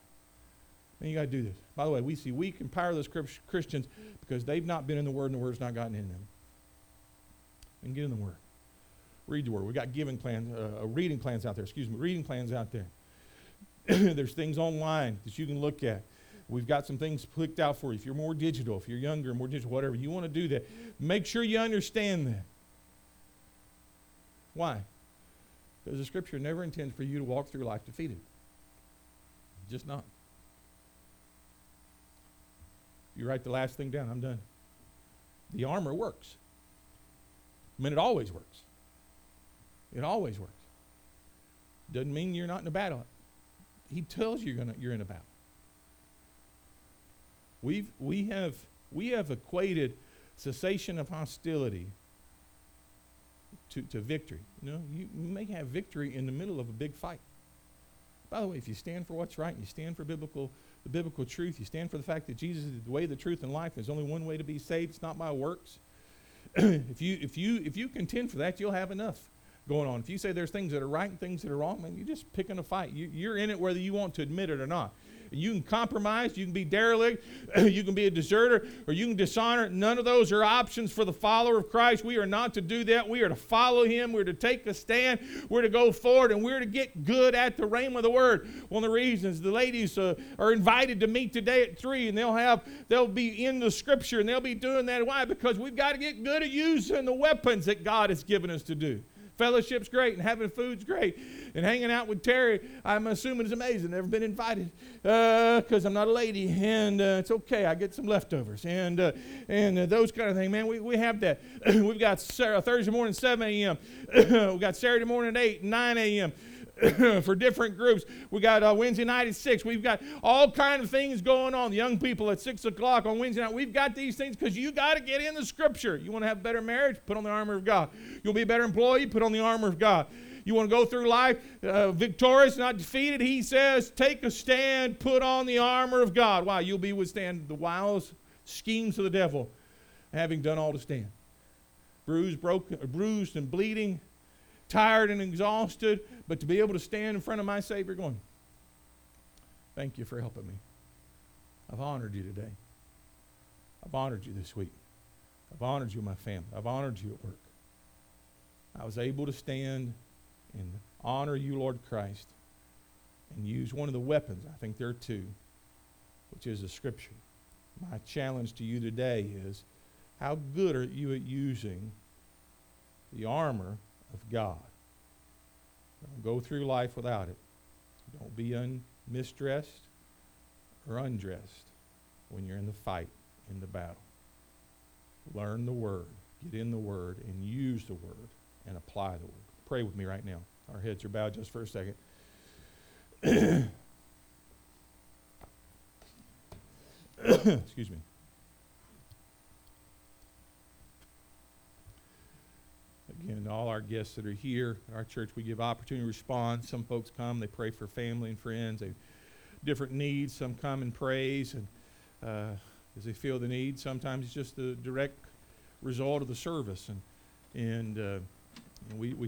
And 1.00 1.10
you 1.10 1.16
got 1.16 1.22
to 1.22 1.26
do 1.26 1.42
this. 1.42 1.54
By 1.76 1.84
the 1.84 1.90
way, 1.90 2.00
we 2.00 2.14
see 2.14 2.32
weak 2.32 2.60
and 2.60 2.72
powerless 2.72 3.08
Christians 3.46 3.88
because 4.20 4.46
they've 4.46 4.64
not 4.64 4.86
been 4.86 4.96
in 4.96 5.04
the 5.04 5.10
Word 5.10 5.26
and 5.26 5.34
the 5.34 5.38
Word's 5.38 5.60
not 5.60 5.74
gotten 5.74 5.94
in 5.94 6.08
them. 6.08 6.26
And 7.84 7.94
get 7.94 8.04
in 8.04 8.10
the 8.10 8.16
Word. 8.16 8.36
Read 9.26 9.46
the 9.46 9.50
Word. 9.50 9.64
We've 9.64 9.74
got 9.74 9.92
giving 9.92 10.16
plans, 10.16 10.54
uh, 10.54 10.80
uh, 10.80 10.86
reading 10.86 11.18
plans 11.18 11.46
out 11.46 11.56
there. 11.56 11.64
Excuse 11.64 11.88
me, 11.88 11.96
reading 11.96 12.22
plans 12.22 12.52
out 12.52 12.70
there. 12.70 12.86
There's 13.86 14.32
things 14.32 14.58
online 14.58 15.18
that 15.24 15.38
you 15.38 15.46
can 15.46 15.60
look 15.60 15.82
at. 15.82 16.02
We've 16.48 16.66
got 16.66 16.86
some 16.86 16.96
things 16.96 17.26
clicked 17.34 17.58
out 17.58 17.76
for 17.76 17.92
you. 17.92 17.98
If 17.98 18.06
you're 18.06 18.14
more 18.14 18.34
digital, 18.34 18.76
if 18.76 18.88
you're 18.88 18.98
younger, 18.98 19.34
more 19.34 19.48
digital, 19.48 19.70
whatever, 19.70 19.96
you 19.96 20.10
want 20.10 20.24
to 20.24 20.28
do 20.28 20.46
that. 20.48 20.68
Make 21.00 21.26
sure 21.26 21.42
you 21.42 21.58
understand 21.58 22.28
that. 22.28 22.44
Why? 24.54 24.82
Because 25.84 25.98
the 25.98 26.04
Scripture 26.04 26.38
never 26.38 26.62
intends 26.62 26.94
for 26.94 27.02
you 27.02 27.18
to 27.18 27.24
walk 27.24 27.50
through 27.50 27.64
life 27.64 27.84
defeated. 27.84 28.20
Just 29.68 29.86
not. 29.86 30.04
You 33.16 33.26
write 33.26 33.42
the 33.42 33.50
last 33.50 33.76
thing 33.76 33.90
down, 33.90 34.08
I'm 34.08 34.20
done. 34.20 34.38
The 35.52 35.64
armor 35.64 35.94
works. 35.94 36.36
I 37.78 37.82
mean, 37.82 37.92
it 37.92 37.98
always 37.98 38.30
works. 38.30 38.62
It 39.94 40.04
always 40.04 40.38
works. 40.38 40.52
Doesn't 41.92 42.12
mean 42.12 42.34
you're 42.34 42.46
not 42.46 42.60
in 42.60 42.66
a 42.66 42.72
battle. 42.72 43.04
He 43.92 44.02
tells 44.02 44.42
you 44.42 44.52
you're, 44.52 44.64
gonna, 44.64 44.74
you're 44.78 44.92
in 44.92 45.00
a 45.00 45.04
battle. 45.04 45.22
We've, 47.62 47.90
we, 47.98 48.24
have, 48.24 48.54
we 48.90 49.08
have 49.08 49.30
equated 49.30 49.96
cessation 50.36 50.98
of 50.98 51.08
hostility 51.08 51.88
to, 53.70 53.82
to 53.82 54.00
victory. 54.00 54.40
You 54.62 54.72
know, 54.72 54.82
you, 54.92 55.08
may 55.14 55.44
have 55.46 55.68
victory 55.68 56.14
in 56.14 56.26
the 56.26 56.32
middle 56.32 56.60
of 56.60 56.68
a 56.68 56.72
big 56.72 56.94
fight. 56.94 57.20
By 58.30 58.40
the 58.40 58.48
way, 58.48 58.56
if 58.56 58.68
you 58.68 58.74
stand 58.74 59.06
for 59.06 59.14
what's 59.14 59.38
right 59.38 59.52
and 59.52 59.60
you 59.60 59.66
stand 59.66 59.96
for 59.96 60.04
biblical, 60.04 60.50
the 60.82 60.88
biblical 60.88 61.24
truth, 61.24 61.58
you 61.58 61.64
stand 61.64 61.90
for 61.90 61.96
the 61.96 62.02
fact 62.02 62.26
that 62.26 62.36
Jesus 62.36 62.64
is 62.64 62.82
the 62.82 62.90
way, 62.90 63.06
the 63.06 63.16
truth, 63.16 63.42
and 63.42 63.52
life. 63.52 63.72
There's 63.74 63.88
only 63.88 64.04
one 64.04 64.24
way 64.24 64.36
to 64.36 64.44
be 64.44 64.58
saved. 64.58 64.90
It's 64.90 65.02
not 65.02 65.16
by 65.16 65.30
works. 65.30 65.78
if 66.56 67.00
you 67.00 67.18
if 67.20 67.36
you 67.36 67.62
if 67.64 67.76
you 67.76 67.88
contend 67.88 68.30
for 68.30 68.38
that, 68.38 68.58
you'll 68.58 68.72
have 68.72 68.90
enough 68.90 69.18
going 69.68 69.88
on. 69.88 70.00
If 70.00 70.08
you 70.08 70.18
say 70.18 70.32
there's 70.32 70.50
things 70.50 70.72
that 70.72 70.82
are 70.82 70.88
right 70.88 71.10
and 71.10 71.18
things 71.18 71.42
that 71.42 71.50
are 71.50 71.56
wrong, 71.56 71.82
man, 71.82 71.96
you're 71.96 72.06
just 72.06 72.32
picking 72.32 72.58
a 72.58 72.62
fight. 72.62 72.92
You, 72.92 73.10
you're 73.12 73.36
in 73.36 73.50
it 73.50 73.58
whether 73.58 73.78
you 73.78 73.92
want 73.92 74.14
to 74.14 74.22
admit 74.22 74.50
it 74.50 74.60
or 74.60 74.66
not. 74.66 74.94
You 75.32 75.52
can 75.52 75.62
compromise, 75.62 76.36
you 76.36 76.44
can 76.44 76.52
be 76.52 76.64
derelict, 76.64 77.24
you 77.56 77.82
can 77.82 77.94
be 77.94 78.06
a 78.06 78.10
deserter, 78.10 78.68
or 78.86 78.94
you 78.94 79.06
can 79.06 79.16
dishonor. 79.16 79.68
None 79.68 79.98
of 79.98 80.04
those 80.04 80.30
are 80.30 80.44
options 80.44 80.92
for 80.92 81.04
the 81.04 81.12
follower 81.12 81.58
of 81.58 81.68
Christ. 81.68 82.04
We 82.04 82.16
are 82.16 82.26
not 82.26 82.54
to 82.54 82.60
do 82.60 82.84
that. 82.84 83.08
We 83.08 83.22
are 83.22 83.28
to 83.28 83.34
follow 83.34 83.84
him. 83.84 84.12
We're 84.12 84.22
to 84.22 84.32
take 84.32 84.66
a 84.66 84.74
stand. 84.74 85.18
We're 85.48 85.62
to 85.62 85.68
go 85.68 85.90
forward, 85.90 86.30
and 86.30 86.44
we're 86.44 86.60
to 86.60 86.66
get 86.66 87.04
good 87.04 87.34
at 87.34 87.56
the 87.56 87.64
rhema 87.64 87.96
of 87.96 88.02
the 88.04 88.10
word. 88.10 88.48
One 88.68 88.84
of 88.84 88.90
the 88.90 88.94
reasons 88.94 89.40
the 89.40 89.50
ladies 89.50 89.98
uh, 89.98 90.14
are 90.38 90.52
invited 90.52 91.00
to 91.00 91.06
meet 91.06 91.32
today 91.32 91.62
at 91.62 91.78
three, 91.78 92.08
and 92.08 92.16
they'll 92.16 92.34
have 92.34 92.62
they'll 92.88 93.08
be 93.08 93.44
in 93.44 93.58
the 93.58 93.70
scripture, 93.70 94.20
and 94.20 94.28
they'll 94.28 94.40
be 94.40 94.54
doing 94.54 94.86
that. 94.86 95.04
Why? 95.04 95.24
Because 95.24 95.58
we've 95.58 95.76
got 95.76 95.92
to 95.92 95.98
get 95.98 96.22
good 96.22 96.42
at 96.42 96.50
using 96.50 97.04
the 97.04 97.12
weapons 97.12 97.66
that 97.66 97.82
God 97.82 98.10
has 98.10 98.22
given 98.22 98.50
us 98.50 98.62
to 98.64 98.74
do. 98.74 99.02
Fellowship's 99.36 99.88
great 99.88 100.14
and 100.14 100.22
having 100.22 100.48
food's 100.48 100.84
great. 100.84 101.18
And 101.54 101.64
hanging 101.64 101.90
out 101.90 102.08
with 102.08 102.22
Terry, 102.22 102.60
I'm 102.84 103.06
assuming 103.06 103.46
is 103.46 103.52
amazing. 103.52 103.90
Never 103.90 104.06
been 104.06 104.22
invited 104.22 104.70
because 105.02 105.84
uh, 105.84 105.88
I'm 105.88 105.92
not 105.92 106.08
a 106.08 106.12
lady. 106.12 106.48
And 106.48 107.00
uh, 107.00 107.18
it's 107.20 107.30
okay. 107.30 107.66
I 107.66 107.74
get 107.74 107.94
some 107.94 108.06
leftovers. 108.06 108.64
And, 108.64 108.98
uh, 108.98 109.12
and 109.48 109.78
uh, 109.78 109.86
those 109.86 110.10
kind 110.10 110.30
of 110.30 110.36
things. 110.36 110.50
Man, 110.50 110.66
we, 110.66 110.80
we 110.80 110.96
have 110.96 111.20
that. 111.20 111.40
We've 111.66 111.98
got 111.98 112.20
Thursday 112.20 112.90
morning 112.90 113.12
7 113.12 113.46
a.m. 113.46 113.78
We've 114.14 114.60
got 114.60 114.76
Saturday 114.76 115.04
morning 115.04 115.36
8, 115.36 115.62
9 115.62 115.98
a.m. 115.98 116.32
for 117.22 117.34
different 117.34 117.76
groups. 117.76 118.04
We 118.30 118.40
got 118.40 118.62
uh, 118.62 118.74
Wednesday 118.76 119.04
night 119.04 119.28
at 119.28 119.34
six. 119.34 119.64
We've 119.64 119.82
got 119.82 120.02
all 120.22 120.50
kind 120.50 120.82
of 120.82 120.90
things 120.90 121.22
going 121.22 121.54
on. 121.54 121.72
Young 121.72 121.98
people 121.98 122.30
at 122.30 122.40
six 122.40 122.64
o'clock 122.66 123.06
on 123.06 123.18
Wednesday 123.18 123.42
night. 123.42 123.54
We've 123.54 123.72
got 123.72 123.94
these 123.94 124.16
things 124.16 124.36
because 124.36 124.56
you 124.56 124.72
got 124.72 124.94
to 124.94 125.00
get 125.00 125.22
in 125.22 125.34
the 125.34 125.44
Scripture. 125.44 125.96
You 125.96 126.12
want 126.12 126.24
to 126.24 126.28
have 126.28 126.42
better 126.42 126.60
marriage? 126.60 126.98
Put 127.06 127.16
on 127.16 127.24
the 127.24 127.30
armor 127.30 127.54
of 127.54 127.64
God. 127.64 127.88
You'll 128.22 128.34
be 128.34 128.42
a 128.42 128.46
better 128.46 128.64
employee? 128.64 129.06
Put 129.06 129.22
on 129.22 129.32
the 129.32 129.40
armor 129.40 129.68
of 129.68 129.78
God. 129.78 130.06
You 130.44 130.54
want 130.54 130.68
to 130.70 130.76
go 130.76 130.84
through 130.84 131.08
life 131.08 131.38
uh, 131.64 131.92
victorious, 131.92 132.56
not 132.56 132.76
defeated? 132.76 133.20
He 133.20 133.42
says, 133.42 133.90
take 133.90 134.22
a 134.22 134.30
stand, 134.30 135.00
put 135.00 135.22
on 135.22 135.46
the 135.46 135.58
armor 135.58 136.02
of 136.02 136.14
God. 136.14 136.44
Why? 136.44 136.60
You'll 136.60 136.78
be 136.78 136.92
withstand 136.92 137.48
the 137.48 137.54
wiles, 137.54 138.12
schemes 138.44 138.98
of 138.98 139.04
the 139.04 139.10
devil, 139.10 139.50
having 140.12 140.42
done 140.42 140.58
all 140.58 140.72
to 140.72 140.78
stand. 140.78 141.10
Bruised, 142.04 142.40
broken, 142.40 142.78
bruised, 142.92 143.34
and 143.34 143.50
bleeding, 143.50 143.98
tired 144.68 145.10
and 145.10 145.20
exhausted, 145.22 146.00
but 146.28 146.40
to 146.40 146.46
be 146.46 146.58
able 146.58 146.74
to 146.74 146.80
stand 146.80 147.16
in 147.16 147.20
front 147.20 147.40
of 147.40 147.46
my 147.46 147.60
Savior 147.60 147.94
going, 147.94 148.20
Thank 149.76 149.98
you 149.98 150.06
for 150.06 150.18
helping 150.20 150.46
me. 150.46 150.54
I've 151.70 151.80
honored 151.80 152.14
you 152.14 152.22
today. 152.22 152.48
I've 153.84 153.94
honored 153.94 154.24
you 154.24 154.32
this 154.32 154.56
week. 154.56 154.72
I've 155.52 155.62
honored 155.62 155.92
you, 155.92 156.00
my 156.00 156.14
family. 156.14 156.48
I've 156.56 156.66
honored 156.66 156.98
you 156.98 157.12
at 157.12 157.24
work. 157.24 157.38
I 158.80 158.84
was 158.84 158.98
able 158.98 159.26
to 159.26 159.32
stand 159.32 159.92
and 160.54 160.72
honor 161.04 161.36
you, 161.36 161.58
Lord 161.58 161.78
Christ, 161.88 162.26
and 163.36 163.46
use 163.46 163.74
one 163.74 163.88
of 163.88 163.92
the 163.92 164.00
weapons. 164.00 164.44
I 164.48 164.56
think 164.58 164.78
there 164.78 164.88
are 164.88 164.94
two, 164.94 165.24
which 166.32 166.46
is 166.46 166.62
the 166.62 166.68
Scripture. 166.68 167.10
My 167.90 167.98
challenge 167.98 168.54
to 168.54 168.64
you 168.64 168.80
today 168.80 169.30
is 169.44 169.62
how 170.20 170.38
good 170.54 170.74
are 170.74 170.84
you 170.84 171.12
at 171.12 171.22
using 171.22 171.92
the 173.12 173.26
armor 173.26 173.76
of 174.16 174.30
God? 174.30 174.56
Don't 176.02 176.22
go 176.22 176.40
through 176.40 176.64
life 176.66 176.96
without 176.96 177.28
it. 177.28 177.36
Don't 178.18 178.34
be 178.34 178.54
un, 178.54 178.82
misdressed 179.10 179.88
or 180.88 180.98
undressed 180.98 181.70
when 182.28 182.46
you're 182.46 182.58
in 182.58 182.66
the 182.66 182.72
fight, 182.72 183.08
in 183.50 183.60
the 183.60 183.66
battle. 183.66 183.96
Learn 185.34 185.66
the 185.66 185.72
Word, 185.72 186.06
get 186.50 186.60
in 186.60 186.70
the 186.70 186.78
Word, 186.78 187.18
and 187.26 187.42
use 187.42 187.84
the 187.84 187.94
Word 187.94 188.28
and 188.66 188.76
apply 188.76 189.16
the 189.16 189.26
Word. 189.26 189.32
Pray 189.66 189.82
with 189.82 189.96
me 189.96 190.04
right 190.04 190.24
now. 190.24 190.38
Our 190.72 190.80
heads 190.80 191.04
are 191.04 191.08
bowed 191.08 191.34
just 191.34 191.50
for 191.50 191.62
a 191.62 191.66
second. 191.66 191.94
Excuse 197.24 197.90
me. 197.90 197.98
To 203.26 203.50
all 203.50 203.66
our 203.66 203.80
guests 203.80 204.14
that 204.14 204.24
are 204.24 204.32
here, 204.32 204.76
at 204.88 204.96
our 204.96 205.02
church, 205.02 205.30
we 205.34 205.42
give 205.42 205.60
opportunity 205.60 206.04
to 206.04 206.06
respond. 206.06 206.64
Some 206.64 206.84
folks 206.84 207.10
come, 207.16 207.40
they 207.40 207.48
pray 207.48 207.70
for 207.70 207.88
family 207.88 208.30
and 208.30 208.38
friends, 208.38 208.80
they 208.80 208.92
different 209.64 209.92
needs. 209.92 210.32
Some 210.32 210.54
come 210.54 210.80
and 210.80 210.94
praise, 210.94 211.54
and 211.54 211.66
uh, 212.24 212.54
as 212.96 213.04
they 213.04 213.12
feel 213.12 213.40
the 213.40 213.48
need, 213.48 213.80
sometimes 213.80 214.24
it's 214.24 214.32
just 214.32 214.54
the 214.54 214.76
direct 214.76 215.18
result 215.82 216.22
of 216.22 216.28
the 216.28 216.36
service, 216.36 216.88
and 216.88 217.02
and 217.54 217.98
uh, 217.98 218.18
we 218.96 219.12
we 219.14 219.24